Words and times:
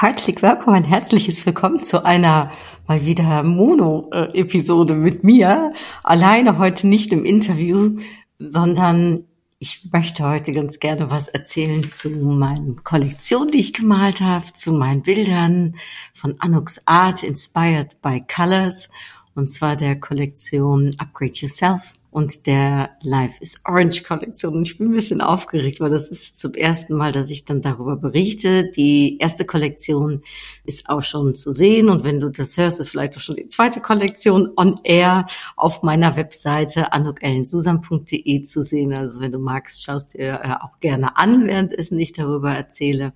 Herzlich 0.00 0.40
willkommen, 0.40 0.76
ein 0.76 0.84
herzliches 0.84 1.44
Willkommen 1.44 1.84
zu 1.84 2.06
einer 2.06 2.50
mal 2.86 3.04
wieder 3.04 3.42
Mono-Episode 3.42 4.94
mit 4.94 5.24
mir. 5.24 5.74
Alleine 6.02 6.56
heute 6.56 6.86
nicht 6.86 7.12
im 7.12 7.26
Interview, 7.26 7.98
sondern 8.38 9.24
ich 9.58 9.90
möchte 9.92 10.26
heute 10.26 10.52
ganz 10.52 10.78
gerne 10.78 11.10
was 11.10 11.28
erzählen 11.28 11.86
zu 11.86 12.08
meinen 12.08 12.82
Kollektionen, 12.82 13.50
die 13.50 13.60
ich 13.60 13.74
gemalt 13.74 14.22
habe, 14.22 14.46
zu 14.54 14.72
meinen 14.72 15.02
Bildern 15.02 15.76
von 16.14 16.34
Anux 16.38 16.80
Art, 16.86 17.22
inspired 17.22 18.00
by 18.00 18.24
Colors, 18.34 18.88
und 19.34 19.50
zwar 19.50 19.76
der 19.76 20.00
Kollektion 20.00 20.92
Upgrade 20.96 21.34
Yourself 21.34 21.92
und 22.10 22.46
der 22.46 22.90
Life 23.02 23.36
is 23.40 23.60
Orange 23.64 24.02
Kollektion. 24.02 24.62
Ich 24.62 24.78
bin 24.78 24.88
ein 24.88 24.94
bisschen 24.94 25.20
aufgeregt, 25.20 25.80
weil 25.80 25.90
das 25.90 26.10
ist 26.10 26.40
zum 26.40 26.54
ersten 26.54 26.96
Mal, 26.96 27.12
dass 27.12 27.30
ich 27.30 27.44
dann 27.44 27.62
darüber 27.62 27.94
berichte. 27.96 28.68
Die 28.70 29.18
erste 29.18 29.44
Kollektion 29.44 30.22
ist 30.64 30.88
auch 30.88 31.04
schon 31.04 31.36
zu 31.36 31.52
sehen. 31.52 31.88
Und 31.88 32.02
wenn 32.02 32.20
du 32.20 32.28
das 32.28 32.56
hörst, 32.56 32.80
ist 32.80 32.90
vielleicht 32.90 33.16
auch 33.16 33.20
schon 33.20 33.36
die 33.36 33.46
zweite 33.46 33.80
Kollektion 33.80 34.52
on 34.56 34.74
air 34.82 35.26
auf 35.56 35.82
meiner 35.84 36.16
Webseite 36.16 36.92
anukellensusan.de 36.92 38.42
zu 38.42 38.64
sehen. 38.64 38.92
Also 38.92 39.20
wenn 39.20 39.32
du 39.32 39.38
magst, 39.38 39.82
schaust 39.82 40.14
dir 40.14 40.40
äh, 40.42 40.54
auch 40.60 40.80
gerne 40.80 41.16
an, 41.16 41.46
währenddessen 41.46 41.98
ich 42.00 42.12
darüber 42.12 42.52
erzähle. 42.52 43.12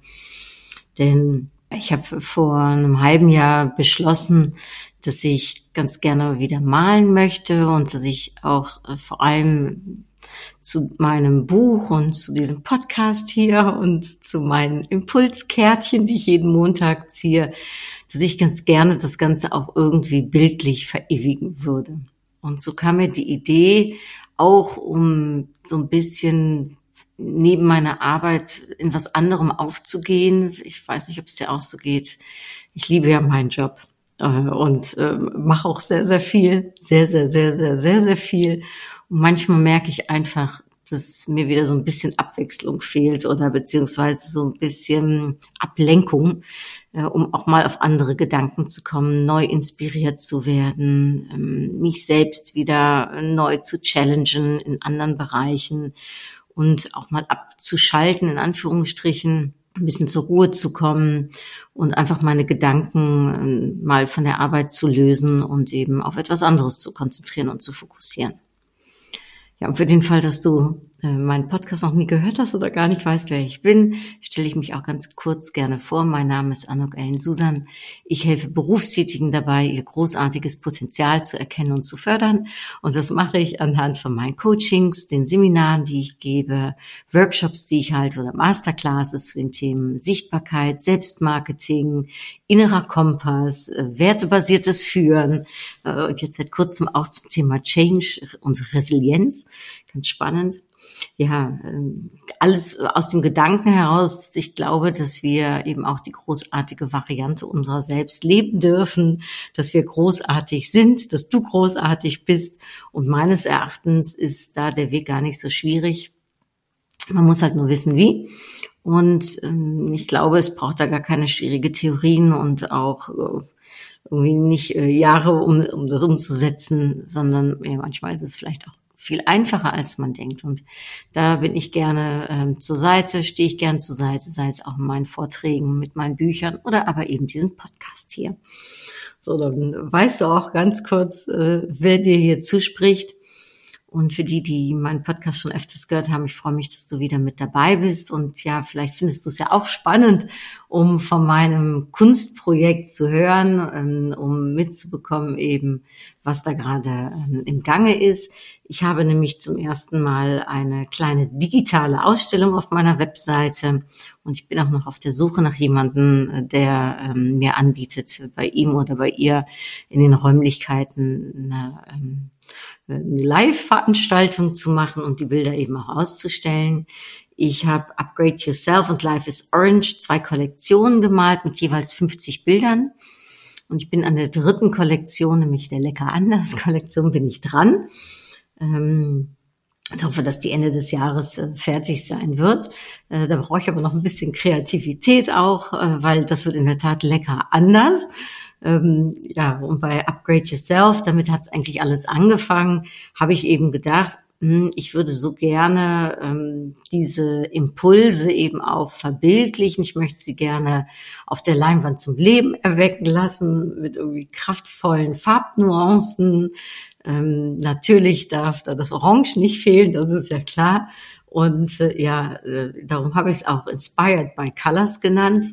Denn 0.98 1.50
ich 1.76 1.92
habe 1.92 2.20
vor 2.20 2.56
einem 2.56 3.00
halben 3.00 3.28
Jahr 3.28 3.74
beschlossen, 3.74 4.56
dass 5.04 5.22
ich 5.24 5.72
ganz 5.74 6.00
gerne 6.00 6.38
wieder 6.38 6.60
malen 6.60 7.12
möchte 7.12 7.68
und 7.68 7.92
dass 7.92 8.04
ich 8.04 8.34
auch 8.42 8.80
äh, 8.88 8.96
vor 8.96 9.20
allem 9.20 10.04
zu 10.62 10.90
meinem 10.98 11.46
Buch 11.46 11.90
und 11.90 12.14
zu 12.14 12.32
diesem 12.32 12.62
Podcast 12.62 13.28
hier 13.28 13.76
und 13.78 14.24
zu 14.24 14.40
meinen 14.40 14.84
Impulskärtchen, 14.84 16.06
die 16.06 16.16
ich 16.16 16.26
jeden 16.26 16.50
Montag 16.50 17.10
ziehe, 17.10 17.52
dass 18.12 18.22
ich 18.22 18.38
ganz 18.38 18.64
gerne 18.64 18.96
das 18.96 19.18
Ganze 19.18 19.52
auch 19.52 19.76
irgendwie 19.76 20.22
bildlich 20.22 20.86
verewigen 20.86 21.62
würde. 21.62 22.00
Und 22.40 22.60
so 22.60 22.72
kam 22.72 22.96
mir 22.96 23.08
die 23.08 23.30
Idee, 23.30 23.96
auch 24.36 24.76
um 24.76 25.48
so 25.64 25.76
ein 25.76 25.88
bisschen 25.88 26.76
neben 27.16 27.64
meiner 27.64 28.02
Arbeit 28.02 28.62
in 28.78 28.94
was 28.94 29.14
anderem 29.14 29.50
aufzugehen. 29.50 30.54
Ich 30.64 30.86
weiß 30.86 31.08
nicht, 31.08 31.18
ob 31.20 31.26
es 31.26 31.36
dir 31.36 31.50
auch 31.50 31.60
so 31.60 31.76
geht. 31.76 32.18
Ich 32.74 32.88
liebe 32.88 33.08
ja 33.08 33.20
meinen 33.20 33.50
Job. 33.50 33.78
Äh, 34.18 34.26
und 34.26 34.96
äh, 34.96 35.12
mache 35.12 35.68
auch 35.68 35.80
sehr, 35.80 36.04
sehr 36.04 36.20
viel, 36.20 36.72
sehr, 36.78 37.06
sehr, 37.06 37.28
sehr, 37.28 37.56
sehr, 37.56 37.78
sehr, 37.78 38.02
sehr 38.02 38.16
viel. 38.16 38.62
Und 39.08 39.20
manchmal 39.20 39.60
merke 39.60 39.88
ich 39.88 40.10
einfach, 40.10 40.62
dass 40.90 41.26
mir 41.28 41.48
wieder 41.48 41.66
so 41.66 41.74
ein 41.74 41.84
bisschen 41.84 42.18
Abwechslung 42.18 42.80
fehlt 42.80 43.24
oder 43.24 43.50
beziehungsweise 43.50 44.30
so 44.30 44.50
ein 44.50 44.58
bisschen 44.58 45.38
Ablenkung, 45.58 46.42
äh, 46.92 47.04
um 47.04 47.32
auch 47.32 47.46
mal 47.46 47.64
auf 47.66 47.80
andere 47.80 48.16
Gedanken 48.16 48.68
zu 48.68 48.82
kommen, 48.82 49.24
neu 49.24 49.44
inspiriert 49.44 50.20
zu 50.20 50.46
werden, 50.46 51.30
ähm, 51.32 51.80
mich 51.80 52.06
selbst 52.06 52.54
wieder 52.54 53.20
neu 53.22 53.58
zu 53.58 53.80
challengen 53.80 54.60
in 54.60 54.82
anderen 54.82 55.16
Bereichen 55.16 55.94
und 56.54 56.94
auch 56.94 57.10
mal 57.10 57.24
abzuschalten, 57.28 58.28
in 58.28 58.38
Anführungsstrichen, 58.38 59.54
ein 59.76 59.86
bisschen 59.86 60.06
zur 60.06 60.24
Ruhe 60.24 60.50
zu 60.52 60.72
kommen 60.72 61.30
und 61.72 61.94
einfach 61.94 62.22
meine 62.22 62.44
Gedanken 62.44 63.34
ähm, 63.34 63.80
mal 63.82 64.06
von 64.06 64.24
der 64.24 64.38
Arbeit 64.40 64.72
zu 64.72 64.86
lösen 64.86 65.42
und 65.42 65.72
eben 65.72 66.00
auf 66.00 66.16
etwas 66.16 66.42
anderes 66.42 66.78
zu 66.78 66.92
konzentrieren 66.92 67.48
und 67.48 67.60
zu 67.60 67.72
fokussieren. 67.72 68.34
Ja, 69.58 69.68
und 69.68 69.76
für 69.76 69.86
den 69.86 70.02
Fall, 70.02 70.20
dass 70.20 70.40
du 70.40 70.80
meinen 71.08 71.48
Podcast 71.48 71.82
noch 71.82 71.92
nie 71.92 72.06
gehört 72.06 72.38
hast 72.38 72.54
oder 72.54 72.70
gar 72.70 72.88
nicht 72.88 73.04
weißt, 73.04 73.30
wer 73.30 73.40
ich 73.40 73.62
bin, 73.62 73.96
stelle 74.20 74.46
ich 74.46 74.56
mich 74.56 74.74
auch 74.74 74.82
ganz 74.82 75.14
kurz 75.14 75.52
gerne 75.52 75.78
vor. 75.78 76.04
Mein 76.04 76.28
Name 76.28 76.52
ist 76.52 76.68
Anuk 76.68 76.96
Ellen 76.96 77.18
Susan. 77.18 77.68
Ich 78.04 78.24
helfe 78.24 78.48
Berufstätigen 78.48 79.30
dabei, 79.30 79.66
ihr 79.66 79.82
großartiges 79.82 80.60
Potenzial 80.60 81.24
zu 81.24 81.38
erkennen 81.38 81.72
und 81.72 81.82
zu 81.84 81.96
fördern. 81.96 82.48
Und 82.82 82.94
das 82.94 83.10
mache 83.10 83.38
ich 83.38 83.60
anhand 83.60 83.98
von 83.98 84.14
meinen 84.14 84.36
Coachings, 84.36 85.06
den 85.06 85.24
Seminaren, 85.24 85.84
die 85.84 86.00
ich 86.00 86.18
gebe, 86.18 86.74
Workshops, 87.12 87.66
die 87.66 87.78
ich 87.78 87.92
halte 87.92 88.20
oder 88.20 88.34
Masterclasses 88.34 89.28
zu 89.28 89.38
den 89.38 89.52
Themen 89.52 89.98
Sichtbarkeit, 89.98 90.82
Selbstmarketing, 90.82 92.08
innerer 92.46 92.82
Kompass, 92.82 93.68
äh, 93.68 93.90
wertebasiertes 93.92 94.82
Führen 94.82 95.46
äh, 95.84 96.06
und 96.06 96.22
jetzt 96.22 96.38
seit 96.38 96.50
kurzem 96.50 96.88
auch 96.88 97.08
zum 97.08 97.28
Thema 97.28 97.62
Change 97.62 98.20
und 98.40 98.72
Resilienz. 98.72 99.46
Ganz 99.92 100.08
spannend 100.08 100.63
ja, 101.16 101.58
ähm, 101.64 102.10
alles 102.38 102.78
aus 102.80 103.08
dem 103.08 103.22
Gedanken 103.22 103.72
heraus, 103.72 104.34
ich 104.34 104.54
glaube, 104.54 104.92
dass 104.92 105.22
wir 105.22 105.66
eben 105.66 105.84
auch 105.84 106.00
die 106.00 106.12
großartige 106.12 106.92
Variante 106.92 107.46
unserer 107.46 107.82
selbst 107.82 108.24
leben 108.24 108.60
dürfen, 108.60 109.22
dass 109.54 109.74
wir 109.74 109.84
großartig 109.84 110.70
sind, 110.70 111.12
dass 111.12 111.28
du 111.28 111.42
großartig 111.42 112.24
bist. 112.24 112.58
Und 112.92 113.08
meines 113.08 113.44
Erachtens 113.44 114.14
ist 114.14 114.56
da 114.56 114.70
der 114.70 114.90
Weg 114.90 115.06
gar 115.06 115.20
nicht 115.20 115.40
so 115.40 115.50
schwierig. 115.50 116.12
Man 117.08 117.24
muss 117.24 117.42
halt 117.42 117.54
nur 117.54 117.68
wissen, 117.68 117.96
wie. 117.96 118.30
Und 118.82 119.42
ähm, 119.42 119.92
ich 119.94 120.08
glaube, 120.08 120.38
es 120.38 120.54
braucht 120.54 120.80
da 120.80 120.86
gar 120.86 121.00
keine 121.00 121.28
schwierige 121.28 121.72
Theorien 121.72 122.32
und 122.32 122.70
auch 122.70 123.08
äh, 123.08 123.44
irgendwie 124.10 124.34
nicht 124.34 124.76
äh, 124.76 124.86
Jahre, 124.86 125.32
um, 125.32 125.60
um 125.60 125.88
das 125.88 126.02
umzusetzen, 126.02 127.02
sondern 127.02 127.62
ja, 127.64 127.76
manchmal 127.76 128.12
ist 128.14 128.22
es 128.22 128.36
vielleicht 128.36 128.68
auch 128.68 128.83
viel 129.04 129.20
einfacher, 129.26 129.74
als 129.74 129.98
man 129.98 130.14
denkt. 130.14 130.44
Und 130.44 130.64
da 131.12 131.36
bin 131.36 131.54
ich 131.54 131.72
gerne 131.72 132.26
ähm, 132.30 132.60
zur 132.60 132.76
Seite, 132.76 133.22
stehe 133.22 133.46
ich 133.46 133.58
gern 133.58 133.78
zur 133.78 133.94
Seite, 133.94 134.30
sei 134.30 134.48
es 134.48 134.64
auch 134.64 134.78
in 134.78 134.84
meinen 134.84 135.04
Vorträgen, 135.04 135.78
mit 135.78 135.94
meinen 135.94 136.16
Büchern 136.16 136.58
oder 136.64 136.88
aber 136.88 137.10
eben 137.10 137.26
diesen 137.26 137.54
Podcast 137.54 138.12
hier. 138.12 138.36
So, 139.20 139.36
dann 139.36 139.92
weißt 139.92 140.22
du 140.22 140.26
auch 140.26 140.52
ganz 140.52 140.82
kurz, 140.84 141.28
äh, 141.28 141.62
wer 141.68 141.98
dir 141.98 142.16
hier 142.16 142.40
zuspricht. 142.40 143.14
Und 143.94 144.12
für 144.12 144.24
die, 144.24 144.42
die 144.42 144.74
meinen 144.74 145.04
Podcast 145.04 145.38
schon 145.38 145.52
öfters 145.52 145.86
gehört 145.86 146.08
haben, 146.08 146.24
ich 146.24 146.34
freue 146.34 146.52
mich, 146.52 146.68
dass 146.68 146.88
du 146.88 146.98
wieder 146.98 147.20
mit 147.20 147.40
dabei 147.40 147.76
bist. 147.76 148.10
Und 148.10 148.42
ja, 148.42 148.64
vielleicht 148.64 148.96
findest 148.96 149.24
du 149.24 149.30
es 149.30 149.38
ja 149.38 149.52
auch 149.52 149.66
spannend, 149.66 150.26
um 150.66 150.98
von 150.98 151.24
meinem 151.24 151.92
Kunstprojekt 151.92 152.88
zu 152.88 153.08
hören, 153.08 153.70
ähm, 153.72 154.14
um 154.18 154.54
mitzubekommen 154.54 155.38
eben, 155.38 155.84
was 156.24 156.42
da 156.42 156.54
gerade 156.54 157.12
ähm, 157.14 157.42
im 157.46 157.62
Gange 157.62 158.02
ist. 158.02 158.32
Ich 158.64 158.82
habe 158.82 159.04
nämlich 159.04 159.38
zum 159.38 159.58
ersten 159.58 160.00
Mal 160.00 160.42
eine 160.42 160.86
kleine 160.86 161.28
digitale 161.28 162.02
Ausstellung 162.02 162.56
auf 162.56 162.72
meiner 162.72 162.98
Webseite 162.98 163.84
und 164.24 164.32
ich 164.32 164.48
bin 164.48 164.58
auch 164.58 164.70
noch 164.70 164.88
auf 164.88 164.98
der 164.98 165.12
Suche 165.12 165.40
nach 165.40 165.54
jemandem, 165.54 166.30
äh, 166.30 166.42
der 166.42 166.98
ähm, 167.00 167.38
mir 167.38 167.56
anbietet, 167.58 168.32
bei 168.34 168.46
ihm 168.46 168.74
oder 168.74 168.96
bei 168.96 169.10
ihr 169.10 169.46
in 169.88 170.00
den 170.00 170.14
Räumlichkeiten 170.14 171.52
eine, 171.52 172.30
eine 172.88 173.22
Live-Veranstaltung 173.22 174.54
zu 174.54 174.70
machen 174.70 175.02
und 175.02 175.20
die 175.20 175.26
Bilder 175.26 175.54
eben 175.54 175.76
auch 175.76 175.88
auszustellen. 175.88 176.86
Ich 177.36 177.66
habe 177.66 177.98
Upgrade 177.98 178.36
Yourself 178.36 178.90
und 178.90 179.02
Life 179.02 179.28
is 179.28 179.48
Orange 179.52 179.98
zwei 179.98 180.18
Kollektionen 180.18 181.02
gemalt 181.02 181.44
mit 181.44 181.60
jeweils 181.60 181.92
50 181.92 182.44
Bildern. 182.44 182.90
Und 183.68 183.82
ich 183.82 183.90
bin 183.90 184.04
an 184.04 184.16
der 184.16 184.28
dritten 184.28 184.70
Kollektion, 184.70 185.40
nämlich 185.40 185.68
der 185.68 185.80
Lecker 185.80 186.12
Anders 186.12 186.56
Kollektion, 186.56 187.10
bin 187.10 187.26
ich 187.26 187.40
dran. 187.40 187.88
Ähm, 188.60 189.36
ich 189.94 190.02
hoffe, 190.02 190.22
dass 190.22 190.38
die 190.38 190.50
Ende 190.50 190.70
des 190.70 190.90
Jahres 190.90 191.36
äh, 191.38 191.54
fertig 191.54 192.06
sein 192.06 192.38
wird. 192.38 192.70
Äh, 193.08 193.28
da 193.28 193.36
brauche 193.36 193.58
ich 193.60 193.68
aber 193.68 193.80
noch 193.80 193.92
ein 193.92 194.02
bisschen 194.02 194.32
Kreativität 194.32 195.30
auch, 195.30 195.72
äh, 195.72 196.02
weil 196.02 196.24
das 196.24 196.46
wird 196.46 196.56
in 196.56 196.66
der 196.66 196.78
Tat 196.78 197.02
lecker 197.02 197.48
anders. 197.50 198.00
Ähm, 198.64 199.14
ja, 199.22 199.58
und 199.58 199.80
bei 199.80 200.06
Upgrade 200.08 200.44
Yourself, 200.44 201.02
damit 201.02 201.30
hat 201.30 201.42
es 201.42 201.52
eigentlich 201.52 201.80
alles 201.80 202.06
angefangen, 202.06 202.86
habe 203.14 203.32
ich 203.32 203.46
eben 203.46 203.70
gedacht, 203.70 204.18
hm, 204.40 204.72
ich 204.74 204.94
würde 204.94 205.12
so 205.12 205.34
gerne 205.34 206.18
ähm, 206.20 206.74
diese 206.90 207.44
Impulse 207.44 208.32
eben 208.32 208.60
auch 208.60 208.90
verbildlichen. 208.90 209.84
Ich 209.84 209.94
möchte 209.94 210.18
sie 210.18 210.34
gerne 210.34 210.86
auf 211.26 211.42
der 211.42 211.54
Leinwand 211.54 212.00
zum 212.00 212.16
Leben 212.16 212.54
erwecken 212.54 213.06
lassen 213.06 213.80
mit 213.80 213.96
irgendwie 213.96 214.26
kraftvollen 214.26 215.14
Farbnuancen, 215.14 216.50
ähm, 217.04 217.58
natürlich 217.58 218.28
darf 218.28 218.62
da 218.62 218.74
das 218.74 218.90
Orange 218.90 219.38
nicht 219.38 219.62
fehlen, 219.62 219.92
das 219.92 220.10
ist 220.10 220.32
ja 220.32 220.40
klar. 220.40 220.88
Und 221.26 221.80
äh, 221.80 222.00
ja, 222.00 222.36
äh, 222.36 222.72
darum 222.84 223.14
habe 223.14 223.30
ich 223.30 223.38
es 223.38 223.46
auch 223.46 223.66
Inspired 223.66 224.34
by 224.36 224.50
Colors 224.50 225.00
genannt. 225.00 225.46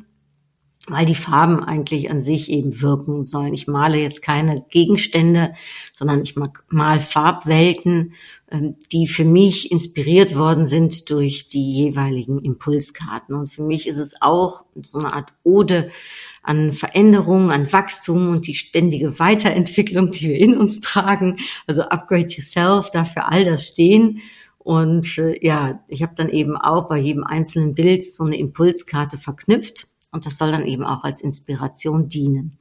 Weil 0.88 1.06
die 1.06 1.14
Farben 1.14 1.62
eigentlich 1.62 2.10
an 2.10 2.22
sich 2.22 2.50
eben 2.50 2.80
wirken 2.80 3.22
sollen. 3.22 3.54
Ich 3.54 3.68
male 3.68 3.98
jetzt 3.98 4.20
keine 4.20 4.64
Gegenstände, 4.68 5.54
sondern 5.92 6.22
ich 6.22 6.34
mal 6.68 7.00
Farbwelten, 7.00 8.14
ähm, 8.50 8.76
die 8.90 9.06
für 9.06 9.24
mich 9.24 9.70
inspiriert 9.70 10.36
worden 10.36 10.64
sind 10.64 11.08
durch 11.10 11.48
die 11.48 11.72
jeweiligen 11.72 12.40
Impulskarten. 12.40 13.34
Und 13.36 13.48
für 13.48 13.62
mich 13.62 13.86
ist 13.86 13.98
es 13.98 14.20
auch 14.20 14.64
so 14.82 14.98
eine 14.98 15.12
Art 15.12 15.32
Ode 15.44 15.92
an 16.42 16.72
Veränderung, 16.72 17.52
an 17.52 17.72
Wachstum 17.72 18.30
und 18.30 18.48
die 18.48 18.54
ständige 18.54 19.20
Weiterentwicklung, 19.20 20.10
die 20.10 20.30
wir 20.30 20.40
in 20.40 20.56
uns 20.56 20.80
tragen. 20.80 21.38
Also 21.68 21.82
Upgrade 21.82 22.26
Yourself, 22.26 22.90
dafür 22.90 23.30
all 23.30 23.44
das 23.44 23.68
stehen. 23.68 24.20
Und 24.58 25.16
äh, 25.18 25.38
ja, 25.44 25.84
ich 25.86 26.02
habe 26.02 26.14
dann 26.16 26.28
eben 26.28 26.56
auch 26.56 26.88
bei 26.88 26.98
jedem 26.98 27.22
einzelnen 27.22 27.74
Bild 27.74 28.04
so 28.04 28.24
eine 28.24 28.36
Impulskarte 28.36 29.16
verknüpft 29.16 29.91
und 30.12 30.26
das 30.26 30.38
soll 30.38 30.52
dann 30.52 30.66
eben 30.66 30.84
auch 30.84 31.04
als 31.04 31.22
Inspiration 31.22 32.08
dienen. 32.08 32.58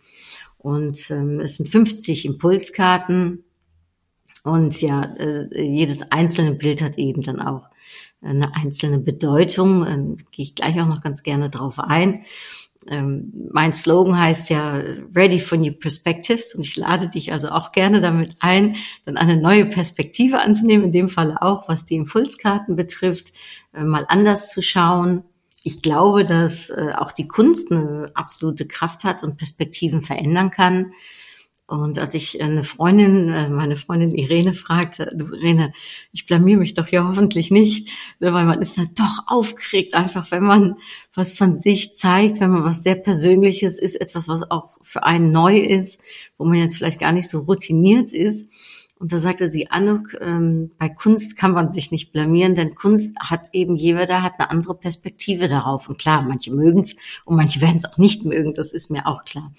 Und 0.58 1.10
ähm, 1.12 1.40
es 1.40 1.58
sind 1.58 1.70
50 1.70 2.26
Impulskarten 2.26 3.44
und 4.44 4.82
ja, 4.82 5.04
äh, 5.18 5.62
jedes 5.62 6.12
einzelne 6.12 6.54
Bild 6.54 6.82
hat 6.82 6.98
eben 6.98 7.22
dann 7.22 7.40
auch 7.40 7.70
eine 8.22 8.56
einzelne 8.56 9.00
Bedeutung. 9.00 9.86
Ähm, 9.86 10.18
Gehe 10.32 10.46
ich 10.46 10.56
gleich 10.56 10.80
auch 10.80 10.88
noch 10.88 11.02
ganz 11.02 11.24
gerne 11.24 11.50
drauf 11.50 11.80
ein. 11.80 12.26
Ähm, 12.88 13.32
mein 13.52 13.74
Slogan 13.74 14.18
heißt 14.18 14.50
ja 14.50 14.82
Ready 15.16 15.40
for 15.40 15.58
New 15.58 15.72
Perspectives 15.72 16.56
und 16.56 16.66
ich 16.66 16.76
lade 16.78 17.10
dich 17.10 17.32
also 17.32 17.50
auch 17.50 17.72
gerne 17.72 18.02
damit 18.02 18.36
ein, 18.40 18.76
dann 19.06 19.18
eine 19.18 19.38
neue 19.38 19.66
Perspektive 19.66 20.40
anzunehmen, 20.40 20.88
in 20.88 20.92
dem 20.92 21.10
Fall 21.10 21.38
auch, 21.40 21.70
was 21.70 21.86
die 21.86 21.96
Impulskarten 21.96 22.76
betrifft, 22.76 23.34
äh, 23.76 23.84
mal 23.84 24.06
anders 24.10 24.52
zu 24.52 24.64
schauen, 24.64 25.24
ich 25.64 25.82
glaube, 25.82 26.26
dass 26.26 26.70
äh, 26.70 26.92
auch 26.96 27.12
die 27.12 27.28
Kunst 27.28 27.72
eine 27.72 28.12
absolute 28.16 28.68
Kraft 28.68 29.04
hat 29.04 29.24
und 29.24 29.38
Perspektiven 29.38 30.02
verändern 30.02 30.52
kann. 30.52 30.94
Und 31.72 32.00
als 32.00 32.16
ich 32.16 32.42
eine 32.42 32.66
Freundin, 32.66 33.30
äh, 33.30 33.48
meine 33.48 33.78
Freundin 33.78 34.14
Irene 34.14 34.54
fragte, 34.54 35.14
du 35.16 35.28
Irene, 35.28 35.72
ich 36.12 36.26
blamier 36.26 36.58
mich 36.58 36.74
doch 36.74 36.88
hier 36.88 37.08
hoffentlich 37.08 37.50
nicht, 37.50 37.90
weil 38.20 38.46
man 38.46 38.62
ist 38.62 38.78
dann 38.78 38.90
doch 38.96 39.24
aufgeregt, 39.28 39.94
einfach 39.94 40.32
wenn 40.32 40.44
man 40.44 40.76
was 41.14 41.32
von 41.32 41.60
sich 41.60 41.96
zeigt, 41.96 42.42
wenn 42.42 42.52
man 42.52 42.66
was 42.66 42.84
sehr 42.84 42.96
Persönliches 42.96 43.80
ist, 43.80 43.96
etwas, 43.96 44.28
was 44.28 44.50
auch 44.52 44.80
für 44.82 45.04
einen 45.04 45.32
neu 45.32 45.60
ist, 45.60 46.02
wo 46.38 46.46
man 46.46 46.58
jetzt 46.58 46.76
vielleicht 46.76 47.00
gar 47.00 47.14
nicht 47.14 47.30
so 47.30 47.40
routiniert 47.40 48.12
ist. 48.12 48.50
Und 49.02 49.12
da 49.12 49.18
sagte 49.18 49.50
sie, 49.50 49.72
Anuk, 49.72 50.16
ähm, 50.22 50.70
bei 50.78 50.88
Kunst 50.88 51.36
kann 51.36 51.54
man 51.54 51.72
sich 51.72 51.90
nicht 51.90 52.12
blamieren, 52.12 52.54
denn 52.54 52.76
Kunst 52.76 53.18
hat 53.20 53.48
eben 53.52 53.76
jeder 53.76 54.22
hat 54.22 54.34
eine 54.38 54.52
andere 54.52 54.76
Perspektive 54.76 55.48
darauf. 55.48 55.90
Und 55.90 55.98
klar, 55.98 56.22
manche 56.22 56.54
mögen 56.54 56.82
es 56.82 56.96
und 57.26 57.36
manche 57.36 57.62
werden 57.62 57.78
es 57.78 57.86
auch 57.86 57.98
nicht 57.98 58.26
mögen, 58.26 58.54
das 58.54 58.74
ist 58.74 58.92
mir 58.92 59.08
auch 59.08 59.24
klar. 59.24 59.56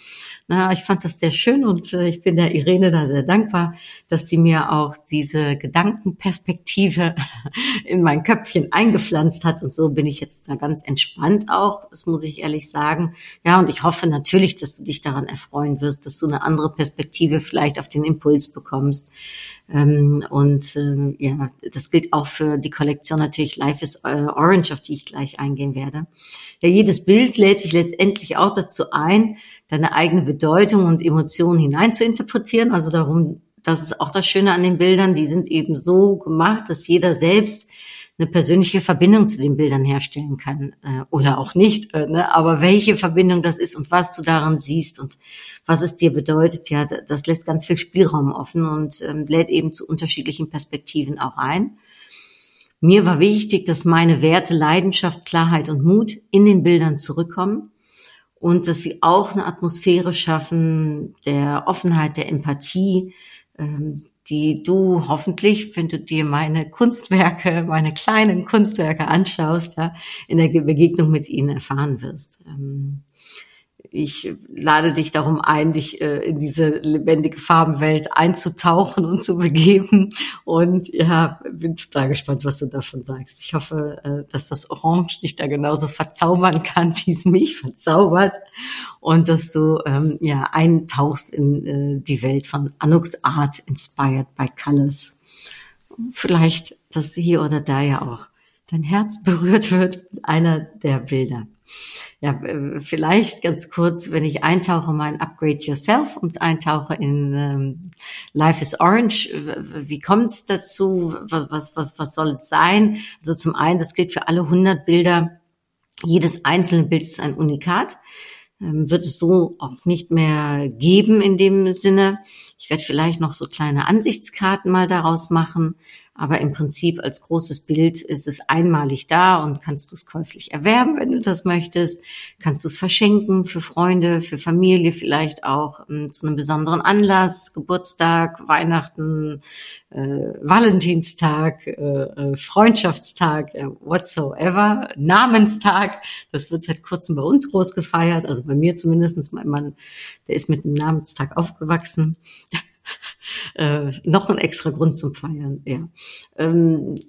Na, 0.47 0.71
ich 0.71 0.85
fand 0.85 1.05
das 1.05 1.19
sehr 1.19 1.33
schön 1.33 1.65
und 1.65 1.93
äh, 1.93 2.07
ich 2.07 2.23
bin 2.23 2.37
der 2.37 2.55
Irene 2.55 2.93
da 2.93 3.09
sehr 3.09 3.25
dankbar, 3.25 3.75
dass 4.09 4.29
sie 4.29 4.39
mir 4.39 4.71
auch 4.71 4.97
diese 5.11 5.57
Gedankenperspektive 5.57 7.17
in 7.85 8.03
mein 8.03 8.23
Köpfchen 8.23 8.73
eingepflanzt 8.73 9.45
hat. 9.45 9.65
Und 9.65 9.75
so 9.75 9.91
bin 9.91 10.07
ich 10.07 10.21
jetzt 10.21 10.49
da 10.49 10.55
ganz 10.55 10.87
entspannt 10.87 11.47
auch, 11.49 11.91
das 11.91 12.07
muss 12.07 12.23
ich 12.23 12.39
ehrlich 12.39 12.71
sagen. 12.71 13.17
Ja, 13.45 13.59
und 13.59 13.71
ich 13.71 13.83
hoffe 13.83 14.07
natürlich, 14.07 14.55
dass 14.55 14.77
du 14.77 14.85
dich 14.85 15.01
daran 15.03 15.27
erfreuen 15.27 15.81
wirst, 15.81 16.07
dass 16.07 16.17
du 16.19 16.29
eine 16.29 16.43
andere 16.43 16.73
Perspektive 16.73 17.41
vielleicht 17.41 17.81
auf 17.81 17.89
den 17.89 18.05
Impuls 18.05 18.53
bekommst 18.53 19.11
und 19.69 20.77
äh, 20.77 21.15
ja, 21.19 21.51
das 21.73 21.91
gilt 21.91 22.13
auch 22.13 22.27
für 22.27 22.59
die 22.59 22.71
Kollektion 22.71 23.19
natürlich 23.19 23.57
Life 23.57 23.83
is 23.85 23.97
äh, 24.05 24.27
Orange, 24.27 24.73
auf 24.73 24.81
die 24.81 24.95
ich 24.95 25.07
gleich 25.07 25.41
eingehen 25.41 25.75
werde. 25.75 26.07
Ja, 26.61 26.69
jedes 26.69 27.05
Bild 27.05 27.39
lädt 27.39 27.65
dich 27.65 27.73
letztendlich 27.73 28.37
auch 28.37 28.53
dazu 28.53 28.91
ein, 28.91 29.37
deine 29.69 29.95
eigene 29.95 30.23
Bedeutung 30.23 30.85
und 30.85 31.03
Emotionen 31.03 31.59
hinein 31.59 31.95
zu 31.95 32.05
interpretieren. 32.05 32.73
Also 32.73 32.91
darum, 32.91 33.41
das 33.63 33.83
ist 33.83 34.01
auch 34.01 34.11
das 34.11 34.27
Schöne 34.27 34.53
an 34.53 34.63
den 34.63 34.79
Bildern, 34.79 35.15
die 35.15 35.27
sind 35.27 35.49
eben 35.49 35.77
so 35.77 36.17
gemacht, 36.17 36.65
dass 36.69 36.87
jeder 36.87 37.15
selbst 37.15 37.67
eine 38.19 38.29
persönliche 38.31 38.81
Verbindung 38.81 39.27
zu 39.27 39.39
den 39.39 39.57
Bildern 39.57 39.85
herstellen 39.85 40.37
kann 40.37 40.77
äh, 40.83 41.05
oder 41.11 41.39
auch 41.39 41.55
nicht. 41.55 41.95
Äh, 41.95 42.07
ne? 42.07 42.35
Aber 42.35 42.61
welche 42.61 42.97
Verbindung 42.97 43.43
das 43.43 43.59
ist 43.59 43.75
und 43.75 43.91
was 43.91 44.15
du 44.15 44.23
daran 44.23 44.59
siehst 44.59 45.01
und 45.01 45.19
was 45.65 45.81
es 45.81 45.97
dir 45.97 46.13
bedeutet, 46.13 46.69
ja, 46.71 46.85
das 46.85 47.27
lässt 47.27 47.47
ganz 47.47 47.67
viel 47.67 47.79
Spielraum 47.79 48.33
offen 48.33 48.67
und 48.67 49.01
ähm, 49.03 49.27
lädt 49.27 49.49
eben 49.49 49.73
zu 49.73 49.87
unterschiedlichen 49.87 50.51
Perspektiven 50.51 51.19
auch 51.19 51.37
ein. 51.37 51.79
Mir 52.81 53.07
war 53.07 53.21
wichtig, 53.21 53.65
dass 53.65 53.85
meine 53.85 54.23
Werte 54.23 54.55
Leidenschaft, 54.55 55.25
Klarheit 55.25 55.69
und 55.69 55.83
Mut 55.83 56.19
in 56.31 56.45
den 56.45 56.63
Bildern 56.65 56.97
zurückkommen 56.97 57.71
und 58.35 58.67
dass 58.67 58.83
sie 58.83 58.99
auch 59.03 59.33
eine 59.33 59.47
Atmosphäre 59.47 60.13
schaffen 60.13 61.15
der 61.25 61.65
Offenheit, 61.67 62.17
der 62.17 62.29
Empathie, 62.29 63.15
ähm, 63.57 64.03
die 64.33 64.63
du 64.63 65.09
hoffentlich, 65.09 65.77
wenn 65.77 65.89
du 65.89 65.99
dir 65.99 66.25
meine 66.25 66.71
Kunstwerke, 66.71 67.67
meine 67.69 67.93
kleinen 67.93 68.47
Kunstwerke 68.47 69.07
anschaust, 69.07 69.77
ja, 69.77 69.93
in 70.27 70.39
der 70.39 70.49
Begegnung 70.49 71.11
mit 71.11 71.29
ihnen 71.29 71.51
erfahren 71.51 72.01
wirst. 72.01 72.43
Ähm, 72.47 73.03
ich 73.91 74.35
lade 74.49 74.93
dich 74.93 75.11
darum 75.11 75.41
ein, 75.41 75.73
dich 75.73 76.01
äh, 76.01 76.19
in 76.19 76.39
diese 76.39 76.69
lebendige 76.79 77.39
Farbenwelt 77.39 78.17
einzutauchen 78.17 79.05
und 79.05 79.23
zu 79.23 79.37
begeben. 79.37 80.11
Und 80.45 80.89
ja, 80.93 81.41
bin 81.53 81.77
total 81.77 82.09
gespannt, 82.09 82.45
was 82.45 82.59
du 82.59 82.67
davon 82.67 83.05
sagst. 83.05 83.41
Ich 83.41 83.55
hoffe, 83.55 84.01
äh, 84.05 84.33
dass 84.33 84.49
das 84.49 84.71
Orange 84.71 85.21
dich 85.21 85.37
da 85.37 85.47
genauso 85.47 85.89
verzaubern 85.89 86.63
kann, 86.63 86.95
wie 87.05 87.13
es 87.13 87.25
mich 87.25 87.59
verzaubert. 87.59 88.37
Und 89.01 89.29
dass 89.29 89.53
du 89.53 89.81
ähm, 89.85 90.17
ja 90.21 90.49
eintauchst 90.53 91.31
in 91.31 91.67
äh, 91.67 92.01
die 92.01 92.23
Welt 92.23 92.47
von 92.47 92.73
Anuks 92.79 93.23
Art, 93.25 93.59
inspired 93.67 94.35
by 94.37 94.49
Colors. 94.63 95.21
Vielleicht, 96.13 96.77
dass 96.91 97.15
hier 97.15 97.43
oder 97.43 97.61
da 97.61 97.83
ja 97.83 98.01
auch 98.03 98.32
dein 98.73 98.83
Herz 98.83 99.23
berührt 99.23 99.71
wird 99.71 100.07
einer 100.25 100.59
der 100.83 100.99
Bilder 100.99 101.47
ja, 102.23 102.41
äh, 102.45 102.81
vielleicht 102.81 103.43
ganz 103.43 103.69
kurz, 103.69 104.13
wenn 104.13 104.25
ich 104.25 104.45
eintauche 104.45 104.93
in 104.93 104.97
mein 104.97 105.21
Upgrade 105.21 105.59
Yourself 105.59 106.17
und 106.17 106.41
eintauche 106.41 106.95
in 106.95 107.35
ähm, 107.35 107.83
Life 108.33 108.63
is 108.63 108.79
Orange, 108.79 109.29
wie 109.33 109.99
kommt 109.99 110.27
es 110.27 110.45
dazu? 110.45 111.17
Was, 111.23 111.51
was, 111.51 111.77
was, 111.77 111.99
was 111.99 112.15
soll 112.15 112.29
es 112.29 112.49
sein? 112.49 112.99
Also 113.19 113.35
zum 113.35 113.57
einen, 113.57 113.79
das 113.79 113.95
gilt 113.95 114.13
für 114.13 114.29
alle 114.29 114.43
100 114.43 114.87
Bilder. 114.87 115.41
Jedes 116.05 116.45
einzelne 116.45 116.85
Bild 116.85 117.03
ist 117.03 117.19
ein 117.19 117.35
Unikat. 117.35 117.97
Ähm, 118.61 118.89
wird 118.89 119.05
es 119.05 119.19
so 119.19 119.57
auch 119.59 119.85
nicht 119.85 120.13
mehr 120.13 120.69
geben 120.69 121.21
in 121.23 121.37
dem 121.37 121.73
Sinne. 121.73 122.21
Ich 122.57 122.71
werde 122.71 122.85
vielleicht 122.85 123.21
noch 123.21 123.35
so 123.35 123.47
kleine 123.47 123.89
Ansichtskarten 123.89 124.71
mal 124.71 124.87
daraus 124.87 125.31
machen. 125.31 125.75
Aber 126.15 126.41
im 126.43 126.53
Prinzip 126.53 127.03
als 127.03 127.23
großes 127.23 127.61
Bild 127.61 128.03
ist 128.03 128.29
es 128.29 128.41
einmalig 128.47 129.07
da 129.07 129.43
und 129.43 129.63
kannst 129.63 129.91
du 129.91 129.97
es 129.97 130.05
käuflich 130.05 130.53
erwerben, 130.53 130.99
wenn 130.99 131.11
du 131.11 131.23
das 131.23 131.47
möchtest. 131.47 132.05
Kannst 132.39 132.65
du 132.65 132.69
es 132.69 132.77
verschenken 132.77 133.47
für 133.47 133.63
Freunde, 133.63 134.21
für 134.21 134.37
Familie 134.37 134.93
vielleicht 134.93 135.43
auch 135.43 135.89
ähm, 135.89 136.13
zu 136.13 136.27
einem 136.27 136.37
besonderen 136.37 136.83
Anlass, 136.83 137.55
Geburtstag, 137.55 138.47
Weihnachten, 138.47 139.41
äh, 139.89 139.99
Valentinstag, 140.43 141.67
äh, 141.67 141.71
äh, 141.71 142.37
Freundschaftstag, 142.37 143.55
äh, 143.55 143.69
whatsoever, 143.81 144.91
Namenstag. 144.97 146.03
Das 146.31 146.51
wird 146.51 146.65
seit 146.65 146.83
kurzem 146.83 147.17
bei 147.17 147.23
uns 147.23 147.51
groß 147.51 147.75
gefeiert, 147.75 148.27
also 148.27 148.45
bei 148.45 148.55
mir 148.55 148.77
zumindestens. 148.77 149.33
Mein 149.33 149.49
Mann, 149.49 149.77
der 150.29 150.37
ist 150.37 150.51
mit 150.51 150.67
einem 150.67 150.75
Namenstag 150.75 151.39
aufgewachsen 151.39 152.17
äh, 153.55 153.91
noch 154.05 154.29
ein 154.29 154.39
extra 154.39 154.71
Grund 154.71 154.97
zum 154.97 155.15
Feiern, 155.15 155.63
ja. 155.65 155.89
Ähm, 156.37 157.01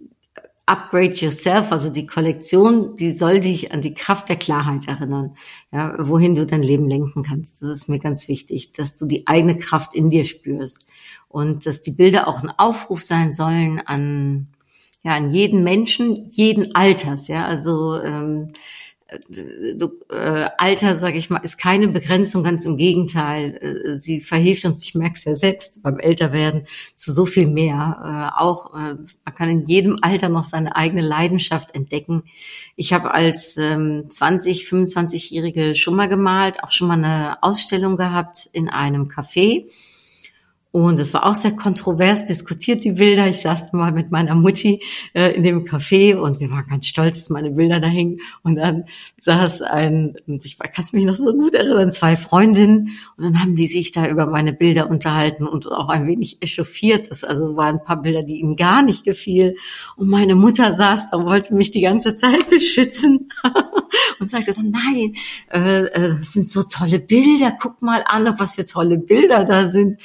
Upgrade 0.65 1.13
Yourself, 1.13 1.73
also 1.73 1.89
die 1.89 2.07
Kollektion, 2.07 2.95
die 2.95 3.11
soll 3.11 3.41
dich 3.41 3.73
an 3.73 3.81
die 3.81 3.93
Kraft 3.93 4.29
der 4.29 4.37
Klarheit 4.37 4.87
erinnern, 4.87 5.35
ja, 5.73 5.95
wohin 5.99 6.35
du 6.35 6.45
dein 6.45 6.63
Leben 6.63 6.89
lenken 6.89 7.23
kannst. 7.23 7.61
Das 7.61 7.69
ist 7.69 7.89
mir 7.89 7.99
ganz 7.99 8.29
wichtig, 8.29 8.71
dass 8.71 8.95
du 8.95 9.05
die 9.05 9.27
eigene 9.27 9.57
Kraft 9.57 9.93
in 9.93 10.09
dir 10.09 10.23
spürst 10.23 10.87
und 11.27 11.65
dass 11.65 11.81
die 11.81 11.91
Bilder 11.91 12.29
auch 12.29 12.41
ein 12.41 12.49
Aufruf 12.49 13.03
sein 13.03 13.33
sollen 13.33 13.81
an 13.85 14.47
ja 15.03 15.15
an 15.15 15.31
jeden 15.31 15.63
Menschen, 15.63 16.29
jeden 16.29 16.75
Alters, 16.75 17.27
ja, 17.27 17.45
also 17.45 18.01
ähm, 18.01 18.53
äh, 20.09 20.49
Alter, 20.57 20.97
sage 20.97 21.17
ich 21.17 21.29
mal, 21.29 21.39
ist 21.39 21.57
keine 21.57 21.87
Begrenzung, 21.87 22.43
ganz 22.43 22.65
im 22.65 22.77
Gegenteil. 22.77 23.57
Äh, 23.61 23.97
sie 23.97 24.21
verhilft 24.21 24.65
uns, 24.65 24.83
ich 24.83 24.95
merke 24.95 25.15
es 25.15 25.23
ja 25.25 25.35
selbst 25.35 25.83
beim 25.83 25.99
Älterwerden, 25.99 26.67
zu 26.95 27.13
so 27.13 27.25
viel 27.25 27.47
mehr. 27.47 28.33
Äh, 28.37 28.41
auch 28.41 28.73
äh, 28.73 28.95
man 29.25 29.35
kann 29.35 29.49
in 29.49 29.65
jedem 29.67 29.99
Alter 30.01 30.29
noch 30.29 30.43
seine 30.43 30.75
eigene 30.75 31.01
Leidenschaft 31.01 31.73
entdecken. 31.75 32.23
Ich 32.75 32.93
habe 32.93 33.13
als 33.13 33.57
ähm, 33.57 34.05
20, 34.09 34.67
25-Jährige 34.67 35.75
schon 35.75 35.95
mal 35.95 36.09
gemalt, 36.09 36.63
auch 36.63 36.71
schon 36.71 36.87
mal 36.87 36.97
eine 36.97 37.41
Ausstellung 37.41 37.97
gehabt 37.97 38.49
in 38.51 38.69
einem 38.69 39.07
Café. 39.07 39.67
Und 40.75 40.99
es 40.99 41.13
war 41.13 41.27
auch 41.27 41.35
sehr 41.35 41.51
kontrovers 41.51 42.25
diskutiert, 42.25 42.83
die 42.83 42.93
Bilder. 42.93 43.27
Ich 43.27 43.41
saß 43.41 43.73
mal 43.73 43.91
mit 43.91 44.09
meiner 44.09 44.33
Mutti 44.33 44.81
äh, 45.13 45.29
in 45.35 45.43
dem 45.43 45.65
Café 45.65 46.15
und 46.15 46.39
wir 46.39 46.49
waren 46.49 46.65
ganz 46.67 46.87
stolz, 46.87 47.19
dass 47.19 47.29
meine 47.29 47.51
Bilder 47.51 47.79
da 47.79 47.87
hingen. 47.87 48.21
Und 48.41 48.55
dann 48.55 48.85
saß 49.19 49.61
ein, 49.61 50.15
ich 50.25 50.57
kann 50.57 50.83
es 50.83 50.91
mich 50.91 51.05
noch 51.05 51.13
so 51.13 51.31
gut 51.33 51.53
erinnern, 51.53 51.91
zwei 51.91 52.17
Freundinnen. 52.17 52.97
Und 53.17 53.23
dann 53.23 53.39
haben 53.39 53.55
die 53.55 53.67
sich 53.67 53.91
da 53.91 54.07
über 54.07 54.25
meine 54.25 54.51
Bilder 54.51 54.89
unterhalten 54.89 55.47
und 55.47 55.71
auch 55.71 55.89
ein 55.89 56.07
wenig 56.07 56.41
echauffiert. 56.41 57.11
Das 57.11 57.23
also 57.23 57.55
waren 57.55 57.75
ein 57.75 57.83
paar 57.83 58.01
Bilder, 58.01 58.23
die 58.23 58.39
ihnen 58.39 58.55
gar 58.55 58.81
nicht 58.81 59.03
gefiel. 59.03 59.55
Und 59.95 60.09
meine 60.09 60.33
Mutter 60.33 60.73
saß 60.73 61.11
da 61.11 61.17
und 61.17 61.27
wollte 61.27 61.53
mich 61.53 61.69
die 61.69 61.81
ganze 61.81 62.15
Zeit 62.15 62.49
beschützen. 62.49 63.29
und 64.19 64.27
sagte 64.27 64.53
dann, 64.53 64.71
nein, 64.71 65.13
äh, 65.51 65.83
äh, 65.83 66.17
das 66.17 66.31
sind 66.31 66.49
so 66.49 66.63
tolle 66.63 66.97
Bilder, 66.97 67.55
guck 67.61 67.83
mal 67.83 68.03
an, 68.07 68.33
was 68.39 68.55
für 68.55 68.65
tolle 68.65 68.97
Bilder 68.97 69.45
da 69.45 69.69
sind 69.69 69.99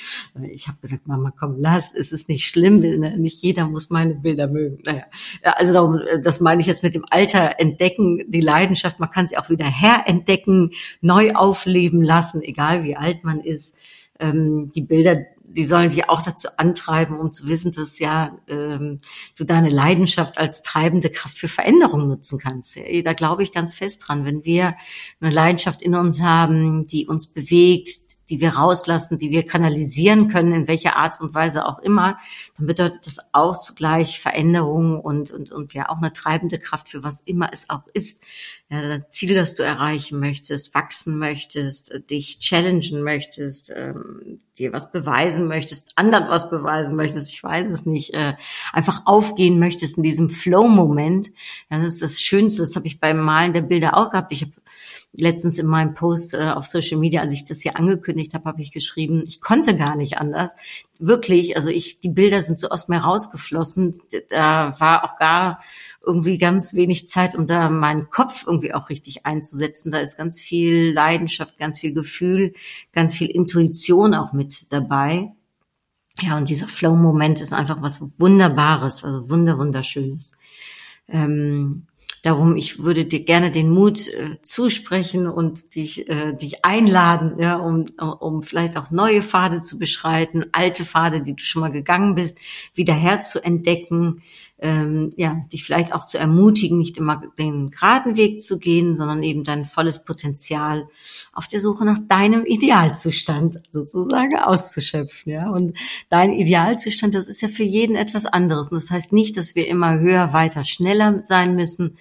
habe 0.67 0.79
gesagt, 0.81 1.07
Mama, 1.07 1.33
komm, 1.39 1.57
lass, 1.59 1.95
es 1.95 2.11
ist 2.11 2.29
nicht 2.29 2.49
schlimm, 2.49 2.81
ne? 2.81 3.17
nicht 3.17 3.41
jeder 3.43 3.69
muss 3.69 3.91
meine 3.91 4.15
Bilder 4.15 4.49
mögen. 4.49 4.79
Naja, 4.85 5.05
also 5.43 5.73
darum, 5.73 5.99
äh, 5.99 6.21
das 6.21 6.41
meine 6.41 6.61
ich 6.61 6.67
jetzt 6.67 6.83
mit 6.83 6.97
dem 6.97 7.05
Alter 7.09 7.61
entdecken, 7.61 8.25
die 8.29 8.41
Leidenschaft, 8.41 8.99
man 8.99 9.11
kann 9.11 9.29
sie 9.29 9.39
auch 9.39 9.51
wieder 9.51 9.67
herentdecken, 9.67 10.73
neu 11.01 11.35
aufleben 11.35 12.03
lassen, 12.03 12.43
egal 12.43 12.83
wie 12.83 12.97
alt 12.97 13.23
man 13.23 13.41
ist. 13.41 13.77
Ähm, 14.19 14.73
die 14.75 14.83
Bilder, 14.83 15.19
die 15.45 15.65
sollen 15.65 15.91
dich 15.91 16.09
auch 16.09 16.23
dazu 16.23 16.49
antreiben, 16.57 17.19
um 17.19 17.31
zu 17.31 17.47
wissen, 17.47 17.73
dass 17.73 17.99
ja 17.99 18.37
ähm, 18.49 19.01
du 19.37 19.45
deine 19.45 19.69
Leidenschaft 19.69 20.39
als 20.39 20.63
treibende 20.63 21.11
Kraft 21.11 21.39
für 21.39 21.49
Veränderung 21.49 22.09
nutzen 22.09 22.39
kannst. 22.39 22.77
Da 23.05 23.13
glaube 23.13 23.43
ich 23.43 23.53
ganz 23.53 23.75
fest 23.75 24.05
dran. 24.07 24.25
Wenn 24.25 24.45
wir 24.45 24.75
eine 25.21 25.31
Leidenschaft 25.31 25.83
in 25.83 25.95
uns 25.95 26.21
haben, 26.21 26.87
die 26.87 27.07
uns 27.07 27.29
bewegt, 27.29 28.18
die 28.31 28.41
wir 28.41 28.51
rauslassen, 28.51 29.19
die 29.19 29.31
wir 29.31 29.45
kanalisieren 29.45 30.29
können, 30.29 30.53
in 30.53 30.69
welcher 30.69 30.97
Art 30.97 31.21
und 31.21 31.35
Weise 31.35 31.67
auch 31.67 31.79
immer, 31.79 32.19
dann 32.57 32.67
bedeutet 32.67 33.07
das 33.07 33.19
auch 33.33 33.59
zugleich 33.59 34.21
Veränderung 34.21 35.01
und, 35.01 35.31
und, 35.31 35.51
und 35.51 35.75
ja 35.75 35.89
auch 35.89 35.99
eine 35.99 36.13
treibende 36.13 36.59
Kraft 36.59 36.89
für 36.89 37.03
was 37.03 37.21
immer 37.23 37.51
es 37.53 37.71
auch 37.71 37.87
ist. 37.93 38.23
Ja, 38.71 38.99
Ziel, 39.09 39.35
das 39.35 39.55
du 39.55 39.63
erreichen 39.63 40.21
möchtest, 40.21 40.75
wachsen 40.75 41.19
möchtest, 41.19 42.03
dich 42.11 42.39
challengen 42.39 43.03
möchtest, 43.03 43.71
ähm, 43.75 44.41
dir 44.59 44.75
was 44.75 44.93
beweisen 44.93 45.49
möchtest, 45.49 45.93
anderen 45.97 46.29
was 46.29 46.51
beweisen 46.51 46.95
möchtest, 46.95 47.33
ich 47.33 47.43
weiß 47.43 47.69
es 47.69 47.87
nicht, 47.87 48.13
äh, 48.13 48.35
einfach 48.73 49.03
aufgehen 49.07 49.59
möchtest 49.59 49.97
in 49.97 50.03
diesem 50.03 50.29
Flow-Moment. 50.29 51.31
Ja, 51.71 51.79
das 51.79 51.95
ist 51.95 52.03
das 52.03 52.21
Schönste, 52.21 52.61
das 52.61 52.77
habe 52.77 52.87
ich 52.87 53.01
beim 53.01 53.21
Malen 53.21 53.55
der 53.55 53.63
Bilder 53.63 53.97
auch 53.97 54.11
gehabt. 54.11 54.33
Ich 54.33 54.43
habe 54.43 54.53
letztens 55.13 55.59
in 55.59 55.67
meinem 55.67 55.95
Post 55.95 56.35
äh, 56.35 56.51
auf 56.51 56.67
Social 56.67 56.99
Media, 56.99 57.21
als 57.21 57.33
ich 57.33 57.45
das 57.45 57.61
hier 57.61 57.77
angekündigt 57.77 58.35
habe, 58.35 58.45
habe 58.45 58.63
ich 58.63 58.73
geschrieben, 58.73 59.23
ich 59.27 59.41
konnte 59.41 59.77
gar 59.77 59.97
nicht 59.97 60.19
anders. 60.19 60.53
Wirklich, 60.99 61.57
also 61.57 61.69
ich, 61.69 62.01
die 62.01 62.11
Bilder 62.11 62.43
sind 62.43 62.59
so 62.59 62.69
aus 62.69 62.89
mir 62.89 62.99
rausgeflossen. 62.99 63.99
Da 64.31 64.75
war 64.79 65.05
auch 65.05 65.19
gar 65.19 65.61
irgendwie 66.05 66.39
ganz 66.39 66.75
wenig 66.75 67.07
Zeit, 67.09 67.35
um 67.35 67.47
da 67.47 67.69
meinen 67.69 68.11
Kopf 68.11 68.45
irgendwie 68.47 68.75
auch 68.75 68.89
richtig 68.89 69.27
einzusetzen. 69.27 69.91
Da 69.91 69.99
ist 69.99 70.17
ganz 70.17 70.41
viel 70.41 70.93
Leidenschaft, 70.93 71.59
ganz 71.59 71.81
viel 71.81 71.93
Gefühl, 71.93 72.55
ganz 72.93 73.15
viel 73.15 73.29
Intuition 73.29 74.15
auch 74.15 74.33
mit 74.33 74.73
dabei. 74.73 75.33
Ja, 76.21 76.37
und 76.37 76.49
dieser 76.49 76.69
Flow-Moment 76.69 77.41
ist 77.41 77.53
einfach 77.53 77.81
was 77.81 78.03
Wunderbares, 78.19 79.05
also 79.05 79.29
wunder, 79.31 79.59
wunderschönes. 79.59 80.39
Ähm, 81.09 81.87
Darum, 82.29 82.57
ich 82.59 82.85
würde 82.85 83.07
dir 83.07 83.25
gerne 83.25 83.51
den 83.51 83.71
Mut 83.71 84.07
äh, 84.09 84.37
zusprechen 84.43 85.27
und 85.27 85.75
dich, 85.75 86.11
äh, 86.11 86.35
dich 86.35 86.63
einladen, 86.63 87.39
ja, 87.39 87.57
um, 87.57 87.87
um 88.21 88.43
vielleicht 88.43 88.77
auch 88.77 88.91
neue 88.91 89.23
Pfade 89.23 89.63
zu 89.63 89.79
beschreiten, 89.79 90.45
alte 90.53 90.85
Pfade, 90.85 91.23
die 91.23 91.35
du 91.35 91.43
schon 91.43 91.61
mal 91.61 91.71
gegangen 91.71 92.17
bist, 92.17 92.37
wieder 92.75 92.93
herzuentdecken, 92.93 94.23
ähm, 94.61 95.13
ja, 95.17 95.45
dich 95.53 95.65
vielleicht 95.65 95.93
auch 95.93 96.05
zu 96.05 96.19
ermutigen, 96.19 96.79
nicht 96.79 96.97
immer 96.97 97.23
den 97.39 97.71
geraden 97.71 98.17
Weg 98.17 98.41
zu 98.41 98.59
gehen, 98.59 98.97
sondern 98.97 99.23
eben 99.23 99.45
dein 99.45 99.65
volles 99.65 100.05
Potenzial 100.05 100.89
auf 101.33 101.47
der 101.47 101.61
Suche 101.61 101.85
nach 101.85 101.99
deinem 102.09 102.45
Idealzustand 102.45 103.61
sozusagen 103.71 104.37
auszuschöpfen, 104.37 105.33
ja. 105.33 105.49
Und 105.51 105.75
dein 106.09 106.33
Idealzustand, 106.33 107.15
das 107.15 107.29
ist 107.29 107.41
ja 107.41 107.49
für 107.49 107.63
jeden 107.63 107.95
etwas 107.95 108.27
anderes. 108.27 108.73
Und 108.73 108.77
das 108.77 108.91
heißt 108.91 109.13
nicht, 109.13 109.37
dass 109.37 109.55
wir 109.55 109.69
immer 109.69 110.01
höher, 110.01 110.33
weiter, 110.33 110.65
schneller 110.65 111.23
sein 111.23 111.55
müssen. 111.55 111.97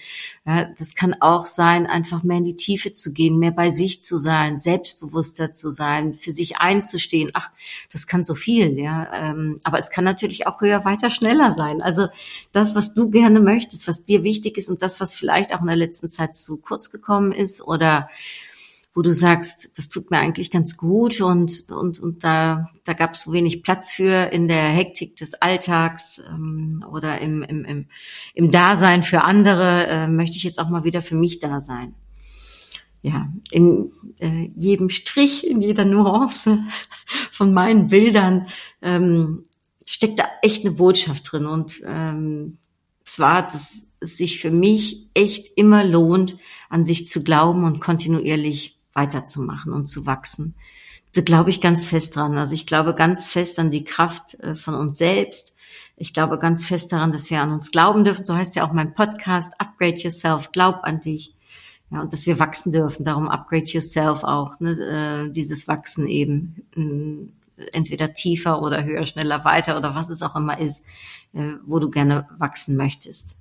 Ja, 0.48 0.64
das 0.78 0.96
kann 0.96 1.14
auch 1.20 1.46
sein, 1.46 1.88
einfach 1.88 2.24
mehr 2.24 2.38
in 2.38 2.46
die 2.46 2.56
Tiefe 2.56 2.94
zu 2.94 3.12
gehen, 3.12 3.38
mehr 3.38 3.52
bei 3.52 3.70
sich 3.70 4.02
zu 4.02 4.18
sein, 4.18 4.56
selbstbewusster 4.56 5.52
zu 5.52 5.72
sein, 5.72 6.14
für 6.14 6.32
sich 6.32 6.60
einzustehen. 6.60 7.32
Ach, 7.34 7.50
das 7.92 8.08
kann 8.08 8.24
so 8.24 8.34
viel, 8.34 8.80
ja. 8.80 9.12
Ähm, 9.14 9.60
aber 9.66 9.78
es 9.78 9.90
kann 9.90 10.06
natürlich 10.06 10.48
auch 10.48 10.62
höher, 10.62 10.86
weiter, 10.86 11.10
schneller 11.10 11.52
sein. 11.52 11.82
Also 11.82 12.08
das, 12.54 12.76
was 12.76 12.94
du 12.94 13.10
gerne 13.10 13.42
möchtest, 13.42 13.90
was 13.90 14.06
dir 14.06 14.24
wichtig 14.24 14.58
ist 14.58 14.70
und 14.70 14.82
das, 14.82 15.02
was 15.02 15.14
vielleicht 15.14 15.54
auch 15.54 15.60
in 15.60 15.68
der 15.68 15.76
letzten 15.76 16.08
Zeit 16.08 16.34
zu 16.34 16.56
kurz 16.56 16.92
gekommen 16.92 17.34
ist 17.34 17.62
oder 17.62 18.10
wo 18.98 19.04
du 19.04 19.14
sagst, 19.14 19.78
das 19.78 19.90
tut 19.90 20.10
mir 20.10 20.18
eigentlich 20.18 20.50
ganz 20.50 20.76
gut 20.76 21.22
und, 21.22 21.68
und, 21.70 22.00
und 22.00 22.24
da, 22.24 22.72
da 22.84 22.94
gab 22.94 23.14
es 23.14 23.22
so 23.22 23.32
wenig 23.32 23.62
Platz 23.62 23.92
für 23.92 24.32
in 24.34 24.48
der 24.48 24.70
Hektik 24.70 25.16
des 25.18 25.36
Alltags 25.36 26.20
ähm, 26.28 26.84
oder 26.92 27.22
im, 27.22 27.44
im, 27.44 27.64
im, 27.64 27.86
im 28.34 28.52
Dasein 28.52 29.04
für 29.04 29.22
andere, 29.22 29.86
äh, 29.86 30.08
möchte 30.08 30.36
ich 30.36 30.44
jetzt 30.44 30.58
auch 30.58 30.70
mal 30.70 30.84
wieder 30.84 31.04
für 31.04 31.14
mich 31.14 31.38
da 31.38 31.60
sein. 31.60 31.94
Ja, 33.04 33.32
in 33.52 33.92
äh, 34.18 34.50
jedem 34.56 34.90
Strich, 34.90 35.46
in 35.46 35.62
jeder 35.62 35.86
Nuance 35.86 36.58
von 37.32 37.54
meinen 37.54 37.90
Bildern 37.90 38.48
ähm, 38.82 39.44
steckt 39.86 40.18
da 40.18 40.26
echt 40.42 40.66
eine 40.66 40.74
Botschaft 40.74 41.32
drin 41.32 41.46
und 41.46 41.84
ähm, 41.86 42.58
zwar, 43.04 43.44
dass 43.44 43.94
es 44.00 44.18
sich 44.18 44.42
für 44.42 44.50
mich 44.50 45.12
echt 45.14 45.50
immer 45.56 45.84
lohnt, 45.84 46.38
an 46.68 46.84
sich 46.84 47.06
zu 47.06 47.24
glauben 47.24 47.64
und 47.64 47.80
kontinuierlich 47.80 48.77
weiterzumachen 48.98 49.72
und 49.72 49.86
zu 49.86 50.06
wachsen. 50.06 50.56
Da 51.14 51.22
glaube 51.22 51.52
ich 51.52 51.62
ganz 51.62 51.86
fest 51.86 52.16
dran. 52.16 52.38
Also 52.38 52.54
ich 52.54 52.66
glaube 52.66 52.94
ganz 52.94 53.30
fest 53.30 53.60
an 53.60 53.72
die 53.72 53.86
Kraft 53.86 54.34
äh, 54.42 54.56
von 54.56 54.74
uns 54.74 54.98
selbst. 54.98 55.54
Ich 55.96 56.14
glaube 56.14 56.38
ganz 56.38 56.66
fest 56.66 56.92
daran, 56.92 57.12
dass 57.12 57.30
wir 57.32 57.42
an 57.42 57.52
uns 57.52 57.72
glauben 57.72 58.04
dürfen. 58.04 58.26
So 58.26 58.36
heißt 58.36 58.56
ja 58.56 58.68
auch 58.68 58.74
mein 58.74 58.94
Podcast, 58.94 59.54
Upgrade 59.60 59.98
Yourself, 59.98 60.52
glaub 60.52 60.84
an 60.84 61.00
dich. 61.00 61.34
Ja, 61.90 62.02
und 62.02 62.12
dass 62.12 62.26
wir 62.26 62.40
wachsen 62.40 62.74
dürfen. 62.74 63.06
Darum 63.06 63.30
Upgrade 63.30 63.66
Yourself 63.66 64.24
auch. 64.24 64.60
Ne? 64.60 64.72
Äh, 64.72 65.32
dieses 65.32 65.68
Wachsen 65.68 66.08
eben. 66.08 66.64
Entweder 67.74 68.14
tiefer 68.14 68.62
oder 68.62 68.84
höher, 68.84 69.06
schneller, 69.06 69.46
weiter 69.46 69.78
oder 69.78 69.96
was 69.96 70.10
es 70.10 70.22
auch 70.22 70.36
immer 70.36 70.60
ist, 70.60 70.86
äh, 71.34 71.54
wo 71.66 71.80
du 71.80 71.90
gerne 71.90 72.28
wachsen 72.38 72.76
möchtest. 72.76 73.38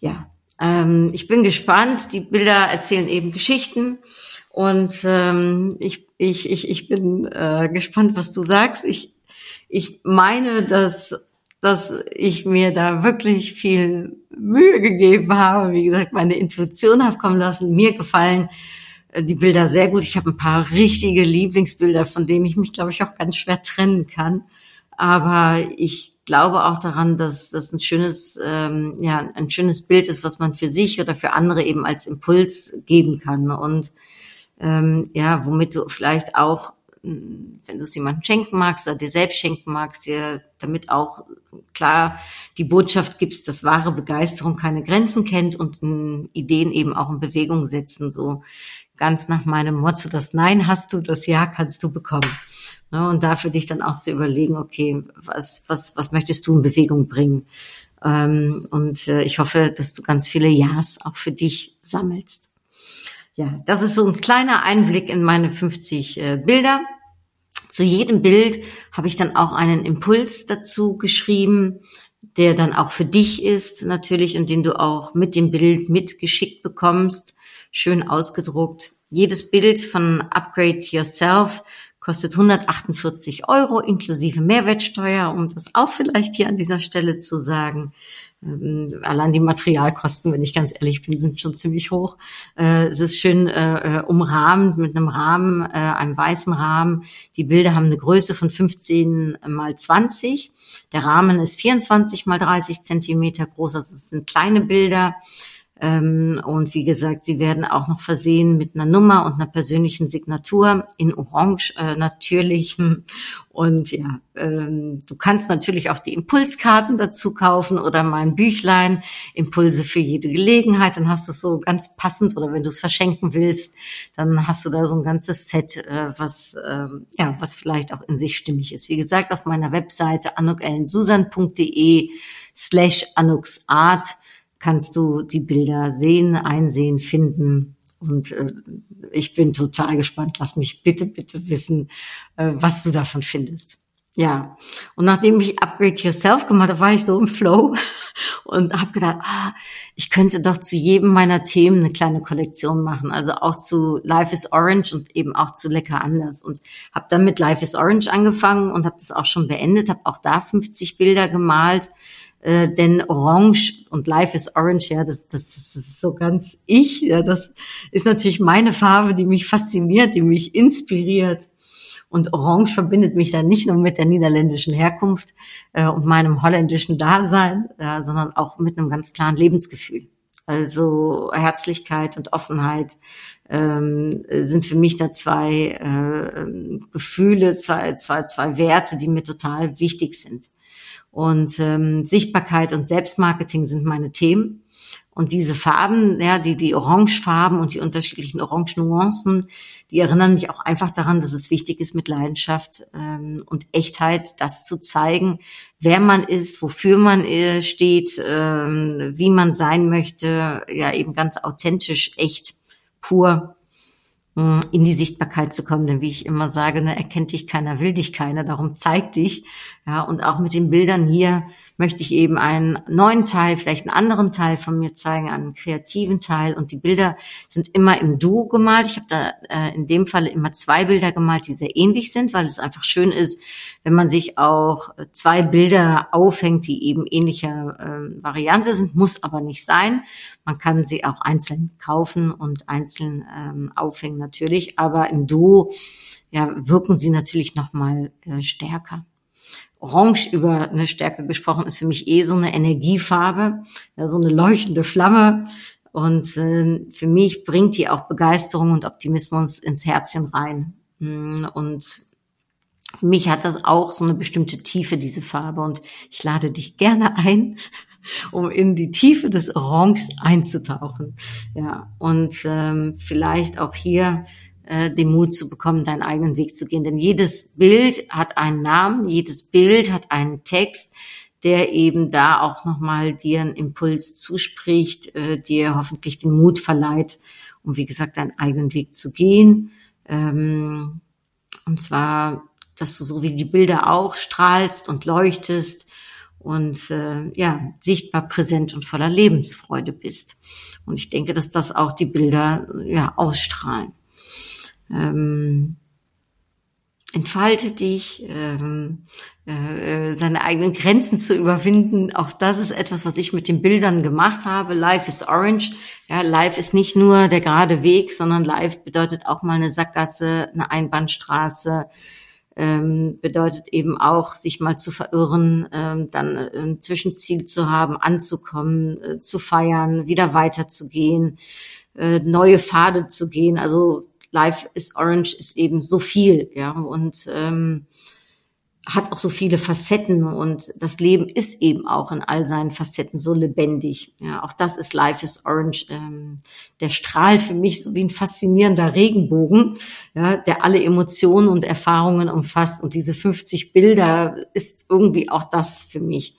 Ja, 0.00 0.30
ähm, 0.60 1.10
ich 1.14 1.26
bin 1.26 1.42
gespannt. 1.42 2.12
Die 2.12 2.20
Bilder 2.20 2.66
erzählen 2.66 3.08
eben 3.08 3.32
Geschichten. 3.32 3.98
Und 4.50 4.94
ähm, 5.04 5.76
ich, 5.78 6.08
ich, 6.18 6.50
ich, 6.50 6.68
ich 6.68 6.88
bin 6.88 7.24
äh, 7.26 7.70
gespannt, 7.72 8.16
was 8.16 8.32
du 8.32 8.42
sagst. 8.42 8.84
Ich, 8.84 9.14
ich 9.68 10.00
meine, 10.02 10.64
dass, 10.64 11.14
dass 11.60 11.94
ich 12.14 12.44
mir 12.44 12.72
da 12.72 13.04
wirklich 13.04 13.54
viel 13.54 14.16
Mühe 14.36 14.80
gegeben 14.80 15.32
habe. 15.34 15.72
Wie 15.72 15.84
gesagt, 15.84 16.12
meine 16.12 16.34
Intuition 16.34 17.04
habe 17.04 17.16
kommen 17.16 17.38
lassen. 17.38 17.76
Mir 17.76 17.96
gefallen 17.96 18.48
äh, 19.12 19.22
die 19.22 19.36
Bilder 19.36 19.68
sehr 19.68 19.88
gut. 19.88 20.02
Ich 20.02 20.16
habe 20.16 20.30
ein 20.30 20.36
paar 20.36 20.68
richtige 20.72 21.22
Lieblingsbilder, 21.22 22.04
von 22.04 22.26
denen 22.26 22.44
ich 22.44 22.56
mich, 22.56 22.72
glaube 22.72 22.90
ich, 22.90 23.02
auch 23.04 23.14
ganz 23.14 23.36
schwer 23.36 23.62
trennen 23.62 24.08
kann. 24.08 24.42
Aber 24.96 25.58
ich 25.76 26.16
glaube 26.26 26.64
auch 26.64 26.80
daran, 26.80 27.16
dass 27.16 27.50
das 27.50 27.72
ein 27.72 27.80
schönes, 27.80 28.38
ähm, 28.44 28.96
ja, 29.00 29.18
ein 29.18 29.48
schönes 29.48 29.82
Bild 29.82 30.08
ist, 30.08 30.24
was 30.24 30.38
man 30.40 30.54
für 30.54 30.68
sich 30.68 31.00
oder 31.00 31.14
für 31.14 31.32
andere 31.32 31.62
eben 31.62 31.86
als 31.86 32.06
Impuls 32.06 32.82
geben 32.86 33.20
kann. 33.20 33.50
Und 33.50 33.92
ähm, 34.60 35.10
ja, 35.14 35.44
womit 35.46 35.74
du 35.74 35.88
vielleicht 35.88 36.34
auch, 36.34 36.74
hm, 37.02 37.60
wenn 37.66 37.78
du 37.78 37.84
es 37.84 37.94
jemandem 37.94 38.22
schenken 38.22 38.58
magst 38.58 38.86
oder 38.86 38.98
dir 38.98 39.10
selbst 39.10 39.38
schenken 39.38 39.72
magst, 39.72 40.06
dir 40.06 40.42
damit 40.58 40.90
auch 40.90 41.24
klar 41.72 42.18
die 42.58 42.64
Botschaft 42.64 43.18
gibst, 43.18 43.48
dass 43.48 43.64
wahre 43.64 43.92
Begeisterung 43.92 44.56
keine 44.56 44.82
Grenzen 44.82 45.24
kennt 45.24 45.56
und 45.56 45.82
in 45.82 46.28
Ideen 46.34 46.72
eben 46.72 46.94
auch 46.94 47.10
in 47.10 47.20
Bewegung 47.20 47.66
setzen, 47.66 48.12
so 48.12 48.42
ganz 48.96 49.28
nach 49.28 49.46
meinem 49.46 49.76
Motto, 49.76 50.10
das 50.10 50.34
Nein 50.34 50.66
hast 50.66 50.92
du, 50.92 51.00
das 51.00 51.26
Ja 51.26 51.46
kannst 51.46 51.82
du 51.82 51.90
bekommen. 51.90 52.30
Ne, 52.92 53.08
und 53.08 53.22
dafür 53.22 53.50
dich 53.50 53.66
dann 53.66 53.82
auch 53.82 53.98
zu 53.98 54.10
überlegen, 54.10 54.56
okay, 54.56 55.02
was, 55.14 55.64
was, 55.68 55.96
was 55.96 56.10
möchtest 56.10 56.46
du 56.46 56.56
in 56.56 56.62
Bewegung 56.62 57.06
bringen? 57.08 57.46
Ähm, 58.04 58.66
und 58.70 59.06
äh, 59.06 59.22
ich 59.22 59.38
hoffe, 59.38 59.72
dass 59.74 59.94
du 59.94 60.02
ganz 60.02 60.28
viele 60.28 60.48
Ja's 60.48 60.98
auch 61.04 61.16
für 61.16 61.32
dich 61.32 61.76
sammelst. 61.78 62.49
Ja, 63.34 63.58
das 63.66 63.82
ist 63.82 63.94
so 63.94 64.06
ein 64.06 64.20
kleiner 64.20 64.64
Einblick 64.64 65.08
in 65.08 65.22
meine 65.22 65.50
50 65.50 66.20
äh, 66.20 66.36
Bilder. 66.36 66.80
Zu 67.68 67.84
jedem 67.84 68.22
Bild 68.22 68.62
habe 68.92 69.06
ich 69.06 69.16
dann 69.16 69.36
auch 69.36 69.52
einen 69.52 69.84
Impuls 69.84 70.46
dazu 70.46 70.98
geschrieben, 70.98 71.80
der 72.36 72.54
dann 72.54 72.72
auch 72.72 72.90
für 72.90 73.04
dich 73.04 73.44
ist 73.44 73.84
natürlich 73.84 74.36
und 74.36 74.50
den 74.50 74.62
du 74.62 74.78
auch 74.78 75.14
mit 75.14 75.34
dem 75.34 75.50
Bild 75.50 75.88
mitgeschickt 75.88 76.62
bekommst, 76.62 77.34
schön 77.70 78.08
ausgedruckt. 78.08 78.92
Jedes 79.08 79.50
Bild 79.50 79.78
von 79.78 80.22
Upgrade 80.22 80.80
Yourself 80.80 81.62
kostet 82.00 82.32
148 82.32 83.48
Euro 83.48 83.80
inklusive 83.80 84.40
Mehrwertsteuer, 84.40 85.30
um 85.30 85.52
das 85.54 85.74
auch 85.74 85.90
vielleicht 85.90 86.34
hier 86.34 86.48
an 86.48 86.56
dieser 86.56 86.80
Stelle 86.80 87.18
zu 87.18 87.38
sagen. 87.38 87.92
Ähm, 88.42 89.00
allein 89.02 89.32
die 89.32 89.40
Materialkosten, 89.40 90.32
wenn 90.32 90.42
ich 90.42 90.54
ganz 90.54 90.72
ehrlich 90.72 91.02
bin, 91.02 91.20
sind 91.20 91.40
schon 91.40 91.54
ziemlich 91.54 91.90
hoch. 91.90 92.16
Äh, 92.56 92.88
es 92.88 93.00
ist 93.00 93.18
schön 93.18 93.46
äh, 93.48 93.98
äh, 93.98 94.02
umrahmt 94.02 94.78
mit 94.78 94.96
einem 94.96 95.08
Rahmen, 95.08 95.62
äh, 95.62 95.74
einem 95.74 96.16
weißen 96.16 96.52
Rahmen. 96.52 97.04
Die 97.36 97.44
Bilder 97.44 97.74
haben 97.74 97.86
eine 97.86 97.98
Größe 97.98 98.34
von 98.34 98.48
15 98.48 99.38
mal 99.46 99.74
20. 99.76 100.52
Der 100.92 101.04
Rahmen 101.04 101.38
ist 101.40 101.60
24 101.60 102.26
mal 102.26 102.38
30 102.38 102.82
Zentimeter 102.82 103.46
groß, 103.46 103.76
also 103.76 103.94
es 103.94 104.10
sind 104.10 104.26
kleine 104.26 104.62
Bilder. 104.62 105.16
Ähm, 105.80 106.40
und 106.44 106.74
wie 106.74 106.84
gesagt, 106.84 107.24
sie 107.24 107.38
werden 107.38 107.64
auch 107.64 107.88
noch 107.88 108.00
versehen 108.00 108.58
mit 108.58 108.74
einer 108.74 108.84
Nummer 108.84 109.24
und 109.24 109.34
einer 109.34 109.46
persönlichen 109.46 110.08
Signatur 110.08 110.86
in 110.98 111.14
Orange 111.14 111.72
äh, 111.76 111.96
natürlich. 111.96 112.76
Und 113.52 113.90
ja, 113.90 114.20
ähm, 114.36 115.00
du 115.06 115.16
kannst 115.16 115.48
natürlich 115.48 115.90
auch 115.90 115.98
die 115.98 116.14
Impulskarten 116.14 116.96
dazu 116.96 117.34
kaufen 117.34 117.78
oder 117.78 118.04
mal 118.04 118.22
ein 118.22 118.36
Büchlein, 118.36 119.02
Impulse 119.34 119.82
für 119.82 119.98
jede 119.98 120.28
Gelegenheit. 120.28 120.96
Dann 120.96 121.08
hast 121.08 121.26
du 121.26 121.32
es 121.32 121.40
so 121.40 121.58
ganz 121.58 121.96
passend 121.96 122.36
oder 122.36 122.52
wenn 122.52 122.62
du 122.62 122.68
es 122.68 122.78
verschenken 122.78 123.34
willst, 123.34 123.74
dann 124.14 124.46
hast 124.46 124.64
du 124.64 124.70
da 124.70 124.86
so 124.86 124.94
ein 124.94 125.02
ganzes 125.02 125.48
Set, 125.48 125.76
äh, 125.76 126.12
was 126.16 126.56
ähm, 126.64 127.06
ja, 127.18 127.36
was 127.40 127.54
vielleicht 127.54 127.92
auch 127.92 128.02
in 128.02 128.18
sich 128.18 128.36
stimmig 128.36 128.72
ist. 128.72 128.88
Wie 128.88 128.96
gesagt, 128.96 129.32
auf 129.32 129.44
meiner 129.44 129.72
Webseite 129.72 130.38
anukellensusan.de 130.38 132.10
slash 132.54 133.04
anuxart 133.16 134.06
kannst 134.60 134.94
du 134.94 135.22
die 135.22 135.40
Bilder 135.40 135.90
sehen, 135.90 136.36
einsehen, 136.36 137.00
finden. 137.00 137.76
Und 137.98 138.30
äh, 138.30 138.52
ich 139.10 139.34
bin 139.34 139.52
total 139.52 139.96
gespannt. 139.96 140.38
Lass 140.38 140.56
mich 140.56 140.82
bitte, 140.84 141.06
bitte 141.06 141.48
wissen, 141.48 141.90
äh, 142.36 142.52
was 142.54 142.84
du 142.84 142.90
davon 142.90 143.22
findest. 143.22 143.78
Ja, 144.16 144.56
und 144.96 145.04
nachdem 145.04 145.40
ich 145.40 145.62
Upgrade 145.62 145.94
Yourself 145.94 146.46
gemacht 146.46 146.68
habe, 146.68 146.80
war 146.80 146.92
ich 146.92 147.04
so 147.04 147.18
im 147.18 147.28
Flow 147.28 147.76
und 148.44 148.74
habe 148.78 148.90
gedacht, 148.90 149.18
ah, 149.22 149.54
ich 149.94 150.10
könnte 150.10 150.42
doch 150.42 150.56
zu 150.56 150.76
jedem 150.76 151.10
meiner 151.10 151.44
Themen 151.44 151.78
eine 151.78 151.92
kleine 151.92 152.20
Kollektion 152.20 152.82
machen. 152.82 153.12
Also 153.12 153.34
auch 153.34 153.54
zu 153.54 154.00
Life 154.02 154.34
is 154.34 154.52
Orange 154.52 154.94
und 154.94 155.14
eben 155.14 155.36
auch 155.36 155.52
zu 155.52 155.68
Lecker 155.68 156.02
anders. 156.02 156.42
Und 156.42 156.60
habe 156.92 157.06
dann 157.08 157.24
mit 157.24 157.38
Life 157.38 157.62
is 157.62 157.76
Orange 157.76 158.08
angefangen 158.08 158.72
und 158.72 158.84
habe 158.84 158.96
das 158.98 159.12
auch 159.12 159.26
schon 159.26 159.46
beendet, 159.46 159.88
habe 159.88 160.00
auch 160.04 160.18
da 160.18 160.40
50 160.40 160.98
Bilder 160.98 161.28
gemalt 161.28 161.88
äh, 162.42 162.68
denn 162.72 163.02
Orange 163.08 163.84
und 163.90 164.06
Life 164.06 164.36
is 164.36 164.54
Orange, 164.56 164.90
ja, 164.90 165.04
das, 165.04 165.28
das, 165.28 165.48
das 165.48 165.76
ist 165.76 166.00
so 166.00 166.14
ganz 166.14 166.62
ich. 166.66 167.02
Ja, 167.02 167.22
das 167.22 167.52
ist 167.92 168.06
natürlich 168.06 168.40
meine 168.40 168.72
Farbe, 168.72 169.14
die 169.14 169.26
mich 169.26 169.46
fasziniert, 169.46 170.14
die 170.14 170.22
mich 170.22 170.54
inspiriert. 170.54 171.46
Und 172.08 172.32
Orange 172.32 172.74
verbindet 172.74 173.14
mich 173.14 173.30
dann 173.30 173.46
nicht 173.46 173.68
nur 173.68 173.76
mit 173.76 173.98
der 173.98 174.06
niederländischen 174.06 174.74
Herkunft 174.74 175.28
äh, 175.72 175.86
und 175.86 176.06
meinem 176.06 176.42
holländischen 176.42 176.98
Dasein, 176.98 177.68
äh, 177.78 178.02
sondern 178.02 178.34
auch 178.34 178.58
mit 178.58 178.78
einem 178.78 178.88
ganz 178.88 179.12
klaren 179.12 179.36
Lebensgefühl. 179.36 180.08
Also 180.46 181.30
Herzlichkeit 181.32 182.16
und 182.16 182.32
Offenheit 182.32 182.92
ähm, 183.48 184.24
sind 184.28 184.66
für 184.66 184.76
mich 184.76 184.96
da 184.96 185.12
zwei 185.12 185.78
äh, 185.78 186.80
Gefühle, 186.92 187.54
zwei, 187.54 187.94
zwei, 187.94 188.24
zwei 188.24 188.56
Werte, 188.56 188.96
die 188.96 189.08
mir 189.08 189.22
total 189.22 189.78
wichtig 189.78 190.20
sind. 190.20 190.46
Und 191.10 191.58
ähm, 191.58 192.06
Sichtbarkeit 192.06 192.72
und 192.72 192.86
Selbstmarketing 192.86 193.66
sind 193.66 193.84
meine 193.84 194.12
Themen. 194.12 194.64
Und 195.12 195.32
diese 195.32 195.54
Farben, 195.54 196.20
ja, 196.20 196.38
die, 196.38 196.56
die 196.56 196.74
Orangefarben 196.74 197.58
und 197.58 197.74
die 197.74 197.80
unterschiedlichen 197.80 198.40
Orange-Nuancen, 198.40 199.46
die 199.90 199.98
erinnern 199.98 200.34
mich 200.34 200.48
auch 200.50 200.60
einfach 200.60 200.92
daran, 200.92 201.20
dass 201.20 201.32
es 201.32 201.50
wichtig 201.50 201.80
ist, 201.80 201.94
mit 201.94 202.08
Leidenschaft 202.08 202.84
ähm, 202.94 203.42
und 203.46 203.66
Echtheit 203.72 204.28
das 204.38 204.64
zu 204.64 204.78
zeigen, 204.78 205.40
wer 205.80 205.98
man 205.98 206.22
ist, 206.22 206.62
wofür 206.62 206.96
man 206.96 207.24
äh, 207.24 207.60
steht, 207.60 208.22
ähm, 208.24 209.12
wie 209.16 209.30
man 209.30 209.52
sein 209.52 209.90
möchte, 209.90 210.62
ja, 210.72 210.94
eben 210.94 211.12
ganz 211.12 211.36
authentisch, 211.36 212.12
echt, 212.16 212.54
pur 213.00 213.56
in 214.72 214.84
die 214.84 214.94
Sichtbarkeit 214.94 215.52
zu 215.52 215.64
kommen. 215.64 215.86
Denn 215.86 216.00
wie 216.00 216.10
ich 216.10 216.26
immer 216.26 216.48
sage, 216.48 216.82
ne, 216.82 216.96
erkennt 216.96 217.32
dich 217.32 217.46
keiner, 217.46 217.80
will 217.80 217.92
dich 217.92 218.12
keiner, 218.12 218.44
darum 218.44 218.74
zeig 218.74 219.12
dich. 219.12 219.44
Ja, 219.86 220.02
und 220.02 220.22
auch 220.22 220.38
mit 220.38 220.52
den 220.52 220.70
Bildern 220.70 221.08
hier 221.08 221.44
möchte 221.80 222.02
ich 222.02 222.12
eben 222.12 222.36
einen 222.36 222.78
neuen 222.88 223.24
Teil, 223.24 223.56
vielleicht 223.56 223.88
einen 223.88 223.96
anderen 223.96 224.32
Teil 224.32 224.58
von 224.58 224.78
mir 224.78 224.92
zeigen, 224.92 225.30
einen 225.30 225.54
kreativen 225.54 226.20
Teil. 226.20 226.52
Und 226.52 226.72
die 226.72 226.76
Bilder 226.76 227.16
sind 227.48 227.68
immer 227.68 227.98
im 228.02 228.18
Duo 228.18 228.48
gemalt. 228.48 228.86
Ich 228.86 228.96
habe 228.96 229.06
da 229.08 229.32
äh, 229.48 229.74
in 229.74 229.86
dem 229.86 230.06
Fall 230.06 230.26
immer 230.26 230.52
zwei 230.52 230.84
Bilder 230.84 231.10
gemalt, 231.10 231.46
die 231.46 231.54
sehr 231.54 231.74
ähnlich 231.74 232.12
sind, 232.12 232.34
weil 232.34 232.44
es 232.44 232.58
einfach 232.58 232.84
schön 232.84 233.10
ist, 233.10 233.40
wenn 233.82 233.94
man 233.94 234.10
sich 234.10 234.36
auch 234.36 234.90
zwei 235.10 235.40
Bilder 235.40 236.08
aufhängt, 236.12 236.66
die 236.66 236.84
eben 236.84 237.06
ähnlicher 237.10 237.78
äh, 237.80 238.22
Variante 238.22 238.74
sind, 238.74 238.94
muss 238.94 239.22
aber 239.22 239.40
nicht 239.40 239.64
sein. 239.64 240.02
Man 240.44 240.58
kann 240.58 240.84
sie 240.84 241.06
auch 241.06 241.22
einzeln 241.22 241.70
kaufen 241.78 242.30
und 242.30 242.68
einzeln 242.68 243.24
ähm, 243.34 243.72
aufhängen 243.74 244.18
natürlich, 244.18 244.78
aber 244.78 245.08
im 245.08 245.26
Duo 245.26 245.72
ja, 246.30 246.52
wirken 246.56 246.98
sie 246.98 247.08
natürlich 247.08 247.54
noch 247.54 247.72
mal 247.72 248.12
äh, 248.26 248.42
stärker. 248.42 249.06
Orange 249.80 250.28
über 250.32 250.70
eine 250.70 250.86
Stärke 250.86 251.26
gesprochen 251.26 251.66
ist 251.66 251.78
für 251.78 251.86
mich 251.86 252.06
eh 252.06 252.22
so 252.22 252.34
eine 252.34 252.54
Energiefarbe, 252.54 253.64
ja, 253.96 254.06
so 254.06 254.18
eine 254.18 254.28
leuchtende 254.28 254.84
Flamme. 254.84 255.48
Und 255.92 256.36
äh, 256.36 256.86
für 256.92 257.06
mich 257.06 257.44
bringt 257.44 257.76
die 257.76 257.88
auch 257.88 258.06
Begeisterung 258.06 258.72
und 258.72 258.84
Optimismus 258.84 259.58
ins 259.58 259.84
Herzchen 259.84 260.26
rein. 260.26 260.74
Mm, 260.98 261.46
und 261.54 261.82
für 262.98 263.06
mich 263.06 263.28
hat 263.28 263.44
das 263.44 263.64
auch 263.64 263.92
so 263.92 264.04
eine 264.04 264.14
bestimmte 264.14 264.62
Tiefe, 264.62 264.98
diese 264.98 265.22
Farbe. 265.22 265.62
Und 265.62 265.80
ich 266.10 266.22
lade 266.22 266.50
dich 266.50 266.76
gerne 266.76 267.16
ein, 267.16 267.58
um 268.32 268.50
in 268.50 268.76
die 268.76 268.90
Tiefe 268.90 269.30
des 269.30 269.56
Oranges 269.56 270.10
einzutauchen. 270.20 271.16
Ja, 271.54 271.90
und 271.98 272.34
ähm, 272.44 272.96
vielleicht 272.98 273.58
auch 273.58 273.74
hier 273.74 274.26
äh, 274.70 274.94
den 274.94 275.10
Mut 275.10 275.34
zu 275.34 275.50
bekommen, 275.50 275.82
deinen 275.82 276.02
eigenen 276.02 276.36
Weg 276.36 276.54
zu 276.54 276.64
gehen. 276.64 276.84
Denn 276.84 276.96
jedes 276.96 277.56
Bild 277.56 278.08
hat 278.08 278.38
einen 278.38 278.62
Namen, 278.62 279.08
jedes 279.08 279.42
Bild 279.42 279.90
hat 279.90 280.12
einen 280.12 280.44
Text, 280.44 280.94
der 281.42 281.72
eben 281.72 282.12
da 282.12 282.40
auch 282.40 282.64
nochmal 282.64 283.14
dir 283.14 283.40
einen 283.40 283.56
Impuls 283.56 284.14
zuspricht, 284.14 285.12
äh, 285.16 285.40
dir 285.40 285.74
hoffentlich 285.74 286.18
den 286.18 286.30
Mut 286.30 286.60
verleiht, 286.60 287.18
um 287.64 287.76
wie 287.76 287.84
gesagt 287.84 288.16
deinen 288.16 288.38
eigenen 288.38 288.72
Weg 288.72 288.94
zu 288.94 289.12
gehen. 289.12 289.72
Ähm, 290.06 291.00
und 291.66 291.80
zwar, 291.80 292.44
dass 292.78 292.96
du 292.96 293.02
so 293.02 293.22
wie 293.22 293.34
die 293.34 293.44
Bilder 293.44 293.90
auch 293.90 294.14
strahlst 294.14 294.88
und 294.88 295.04
leuchtest 295.04 295.88
und 296.38 296.90
äh, 296.90 297.32
ja 297.36 297.60
sichtbar 297.80 298.28
präsent 298.28 298.72
und 298.72 298.84
voller 298.84 299.08
Lebensfreude 299.08 299.92
bist. 299.92 300.36
Und 300.86 300.94
ich 300.94 301.10
denke, 301.10 301.32
dass 301.32 301.50
das 301.50 301.74
auch 301.74 301.90
die 301.90 302.06
Bilder 302.06 302.68
ja 302.84 303.14
ausstrahlen 303.16 303.94
ähm, 304.92 305.76
entfalte 307.12 307.72
dich, 307.72 308.24
ähm, 308.28 309.04
äh, 309.46 310.14
seine 310.14 310.44
eigenen 310.44 310.74
Grenzen 310.74 311.18
zu 311.18 311.34
überwinden. 311.34 312.14
Auch 312.14 312.30
das 312.30 312.58
ist 312.58 312.70
etwas, 312.70 313.04
was 313.04 313.16
ich 313.16 313.32
mit 313.32 313.48
den 313.48 313.62
Bildern 313.62 314.02
gemacht 314.02 314.44
habe. 314.44 314.74
Life 314.74 315.08
is 315.08 315.26
orange. 315.26 315.72
Ja, 316.08 316.22
life 316.22 316.58
ist 316.58 316.72
nicht 316.72 316.94
nur 316.94 317.28
der 317.28 317.40
gerade 317.40 317.82
Weg, 317.82 318.12
sondern 318.12 318.44
life 318.44 318.78
bedeutet 318.84 319.26
auch 319.26 319.42
mal 319.42 319.54
eine 319.54 319.70
Sackgasse, 319.70 320.50
eine 320.54 320.70
Einbahnstraße, 320.70 321.86
ähm, 322.54 323.18
bedeutet 323.20 323.68
eben 323.68 324.00
auch, 324.00 324.34
sich 324.34 324.60
mal 324.60 324.76
zu 324.76 324.90
verirren, 324.92 325.68
ähm, 325.72 326.10
dann 326.10 326.36
ein 326.36 326.80
Zwischenziel 326.80 327.44
zu 327.44 327.68
haben, 327.68 327.96
anzukommen, 327.96 329.02
äh, 329.02 329.18
zu 329.18 329.38
feiern, 329.38 330.06
wieder 330.06 330.34
weiterzugehen, 330.34 331.38
äh, 331.96 332.20
neue 332.20 332.58
Pfade 332.58 333.08
zu 333.08 333.28
gehen. 333.30 333.58
Also 333.58 334.09
Life 334.30 334.68
is 334.74 334.94
Orange 334.96 335.34
ist 335.38 335.56
eben 335.56 335.82
so 335.82 335.98
viel, 335.98 336.50
ja, 336.54 336.72
und 336.72 337.26
ähm, 337.32 337.86
hat 338.86 339.12
auch 339.12 339.18
so 339.18 339.28
viele 339.28 339.58
Facetten 339.58 340.24
und 340.24 340.72
das 340.76 341.00
Leben 341.00 341.28
ist 341.28 341.60
eben 341.60 341.86
auch 341.86 342.12
in 342.12 342.22
all 342.22 342.46
seinen 342.46 342.70
Facetten 342.70 343.18
so 343.18 343.34
lebendig. 343.34 344.14
Ja, 344.18 344.42
auch 344.42 344.52
das 344.52 344.78
ist 344.78 344.94
Life 344.94 345.24
is 345.24 345.44
Orange. 345.44 345.86
Ähm, 345.90 346.40
der 346.80 346.88
strahlt 346.88 347.42
für 347.42 347.54
mich 347.54 347.82
so 347.82 347.94
wie 347.94 348.02
ein 348.02 348.10
faszinierender 348.10 348.94
Regenbogen, 348.94 349.76
ja, 350.14 350.38
der 350.38 350.64
alle 350.64 350.82
Emotionen 350.82 351.48
und 351.48 351.62
Erfahrungen 351.62 352.30
umfasst. 352.30 352.82
Und 352.82 352.94
diese 352.94 353.12
50 353.12 353.72
Bilder 353.72 354.36
ist 354.54 354.86
irgendwie 354.88 355.28
auch 355.28 355.44
das 355.44 355.82
für 355.82 356.00
mich. 356.00 356.36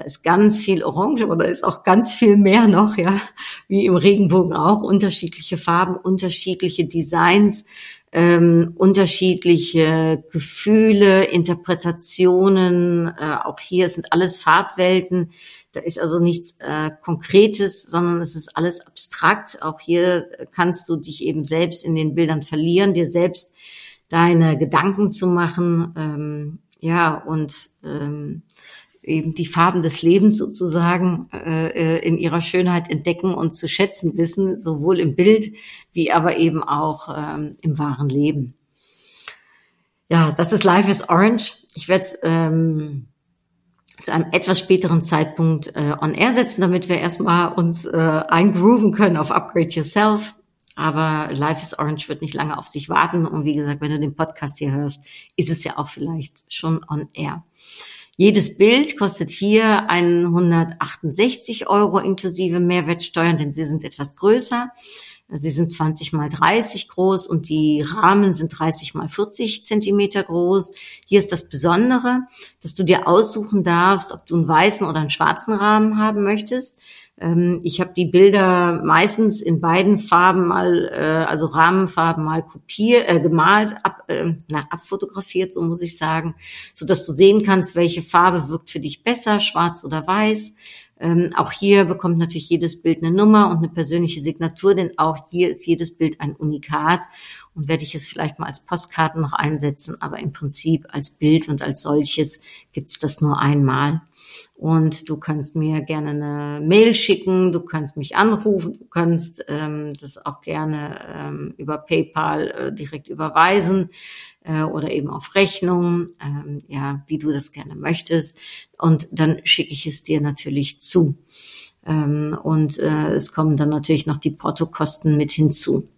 Da 0.00 0.06
ist 0.06 0.22
ganz 0.22 0.58
viel 0.58 0.82
Orange, 0.82 1.24
aber 1.24 1.36
da 1.36 1.44
ist 1.44 1.62
auch 1.62 1.82
ganz 1.82 2.14
viel 2.14 2.38
mehr 2.38 2.66
noch, 2.66 2.96
ja, 2.96 3.20
wie 3.68 3.84
im 3.84 3.96
Regenbogen 3.96 4.54
auch. 4.54 4.80
Unterschiedliche 4.80 5.58
Farben, 5.58 5.94
unterschiedliche 5.94 6.86
Designs, 6.86 7.66
ähm, 8.10 8.72
unterschiedliche 8.78 10.24
Gefühle, 10.32 11.24
Interpretationen. 11.24 13.08
Äh, 13.08 13.36
auch 13.44 13.60
hier 13.60 13.90
sind 13.90 14.10
alles 14.10 14.38
Farbwelten. 14.38 15.32
Da 15.72 15.80
ist 15.80 16.00
also 16.00 16.18
nichts 16.18 16.56
äh, 16.60 16.90
Konkretes, 17.04 17.82
sondern 17.82 18.22
es 18.22 18.34
ist 18.36 18.56
alles 18.56 18.86
abstrakt. 18.86 19.58
Auch 19.60 19.80
hier 19.80 20.30
kannst 20.50 20.88
du 20.88 20.96
dich 20.96 21.22
eben 21.22 21.44
selbst 21.44 21.84
in 21.84 21.94
den 21.94 22.14
Bildern 22.14 22.40
verlieren, 22.40 22.94
dir 22.94 23.10
selbst 23.10 23.52
deine 24.08 24.56
Gedanken 24.56 25.10
zu 25.10 25.26
machen, 25.26 25.92
ähm, 25.94 26.58
ja, 26.80 27.14
und 27.14 27.52
ähm, 27.84 28.42
eben 29.02 29.34
die 29.34 29.46
Farben 29.46 29.82
des 29.82 30.02
Lebens 30.02 30.36
sozusagen 30.36 31.28
äh, 31.32 31.98
in 32.06 32.18
ihrer 32.18 32.42
Schönheit 32.42 32.90
entdecken 32.90 33.32
und 33.32 33.54
zu 33.54 33.68
schätzen 33.68 34.16
wissen, 34.16 34.56
sowohl 34.56 35.00
im 35.00 35.16
Bild 35.16 35.46
wie 35.92 36.12
aber 36.12 36.36
eben 36.36 36.62
auch 36.62 37.08
ähm, 37.16 37.56
im 37.62 37.78
wahren 37.78 38.08
Leben. 38.08 38.54
Ja, 40.08 40.32
das 40.32 40.52
ist 40.52 40.64
Life 40.64 40.90
is 40.90 41.08
Orange. 41.08 41.66
Ich 41.74 41.88
werde 41.88 42.06
ähm, 42.22 43.06
zu 44.02 44.12
einem 44.12 44.26
etwas 44.32 44.58
späteren 44.58 45.02
Zeitpunkt 45.02 45.74
äh, 45.76 45.94
on 46.00 46.14
air 46.14 46.32
setzen, 46.32 46.60
damit 46.60 46.88
wir 46.88 46.98
erstmal 46.98 47.52
uns 47.52 47.84
äh, 47.84 47.96
eingrooven 47.96 48.92
können 48.92 49.16
auf 49.16 49.30
Upgrade 49.30 49.68
Yourself. 49.68 50.34
Aber 50.74 51.32
Life 51.32 51.62
is 51.62 51.78
Orange 51.78 52.08
wird 52.08 52.22
nicht 52.22 52.34
lange 52.34 52.56
auf 52.56 52.66
sich 52.66 52.88
warten. 52.88 53.26
Und 53.26 53.44
wie 53.44 53.52
gesagt, 53.52 53.80
wenn 53.80 53.90
du 53.90 54.00
den 54.00 54.16
Podcast 54.16 54.58
hier 54.58 54.72
hörst, 54.72 55.04
ist 55.36 55.50
es 55.50 55.62
ja 55.64 55.78
auch 55.78 55.88
vielleicht 55.88 56.52
schon 56.52 56.84
on 56.88 57.08
air. 57.12 57.44
Jedes 58.20 58.58
Bild 58.58 58.98
kostet 58.98 59.30
hier 59.30 59.88
168 59.88 61.70
Euro 61.70 61.96
inklusive 61.96 62.60
Mehrwertsteuern, 62.60 63.38
denn 63.38 63.50
sie 63.50 63.64
sind 63.64 63.82
etwas 63.82 64.14
größer. 64.14 64.72
Sie 65.32 65.50
sind 65.50 65.72
20 65.72 66.12
mal 66.12 66.28
30 66.28 66.88
groß 66.88 67.26
und 67.26 67.48
die 67.48 67.80
Rahmen 67.80 68.34
sind 68.34 68.50
30 68.58 68.92
mal 68.92 69.08
40 69.08 69.64
Zentimeter 69.64 70.22
groß. 70.22 70.72
Hier 71.06 71.18
ist 71.18 71.32
das 71.32 71.48
Besondere, 71.48 72.24
dass 72.62 72.74
du 72.74 72.82
dir 72.82 73.08
aussuchen 73.08 73.64
darfst, 73.64 74.12
ob 74.12 74.26
du 74.26 74.36
einen 74.36 74.46
weißen 74.48 74.86
oder 74.86 75.00
einen 75.00 75.08
schwarzen 75.08 75.54
Rahmen 75.54 75.96
haben 75.96 76.22
möchtest. 76.22 76.76
Ähm, 77.20 77.60
ich 77.62 77.80
habe 77.80 77.92
die 77.94 78.06
Bilder 78.06 78.82
meistens 78.82 79.42
in 79.42 79.60
beiden 79.60 79.98
Farben 79.98 80.48
mal, 80.48 80.90
äh, 80.92 81.28
also 81.28 81.46
Rahmenfarben 81.46 82.24
mal 82.24 82.42
kopiert, 82.42 83.08
äh, 83.08 83.20
gemalt, 83.20 83.74
ab, 83.82 84.04
äh, 84.08 84.34
na, 84.48 84.64
abfotografiert, 84.70 85.52
so 85.52 85.62
muss 85.62 85.82
ich 85.82 85.98
sagen, 85.98 86.34
so 86.72 86.86
dass 86.86 87.04
du 87.04 87.12
sehen 87.12 87.42
kannst, 87.44 87.76
welche 87.76 88.02
Farbe 88.02 88.48
wirkt 88.48 88.70
für 88.70 88.80
dich 88.80 89.04
besser, 89.04 89.38
schwarz 89.40 89.84
oder 89.84 90.06
weiß. 90.06 90.56
Ähm, 90.98 91.30
auch 91.36 91.52
hier 91.52 91.84
bekommt 91.84 92.18
natürlich 92.18 92.48
jedes 92.50 92.82
Bild 92.82 93.02
eine 93.02 93.10
Nummer 93.10 93.50
und 93.50 93.58
eine 93.58 93.70
persönliche 93.70 94.20
Signatur, 94.20 94.74
denn 94.74 94.98
auch 94.98 95.16
hier 95.30 95.50
ist 95.50 95.66
jedes 95.66 95.96
Bild 95.96 96.20
ein 96.20 96.36
Unikat 96.36 97.00
und 97.54 97.68
werde 97.68 97.82
ich 97.82 97.94
es 97.94 98.06
vielleicht 98.06 98.38
mal 98.38 98.46
als 98.46 98.64
Postkarten 98.64 99.20
noch 99.20 99.32
einsetzen, 99.32 100.00
aber 100.00 100.20
im 100.20 100.32
Prinzip 100.32 100.86
als 100.90 101.10
Bild 101.10 101.48
und 101.48 101.62
als 101.62 101.82
solches 101.82 102.40
gibt 102.72 102.90
es 102.90 102.98
das 102.98 103.20
nur 103.20 103.40
einmal. 103.40 104.02
Und 104.54 105.08
du 105.08 105.16
kannst 105.16 105.56
mir 105.56 105.80
gerne 105.80 106.10
eine 106.10 106.60
Mail 106.64 106.94
schicken, 106.94 107.52
du 107.52 107.60
kannst 107.60 107.96
mich 107.96 108.16
anrufen, 108.16 108.78
du 108.78 108.84
kannst 108.86 109.44
ähm, 109.48 109.92
das 110.00 110.24
auch 110.24 110.40
gerne 110.42 111.00
ähm, 111.12 111.54
über 111.56 111.78
PayPal 111.78 112.48
äh, 112.48 112.72
direkt 112.72 113.08
überweisen 113.08 113.90
äh, 114.44 114.62
oder 114.62 114.90
eben 114.90 115.08
auf 115.08 115.34
Rechnung, 115.34 116.10
ähm, 116.22 116.62
ja, 116.68 117.02
wie 117.06 117.18
du 117.18 117.32
das 117.32 117.52
gerne 117.52 117.74
möchtest. 117.74 118.38
Und 118.78 119.08
dann 119.10 119.40
schicke 119.44 119.72
ich 119.72 119.86
es 119.86 120.02
dir 120.02 120.20
natürlich 120.20 120.80
zu. 120.80 121.16
Ähm, 121.84 122.38
und 122.40 122.78
äh, 122.78 123.12
es 123.12 123.32
kommen 123.32 123.56
dann 123.56 123.70
natürlich 123.70 124.06
noch 124.06 124.18
die 124.18 124.30
Portokosten 124.30 125.16
mit 125.16 125.32
hinzu. 125.32 125.88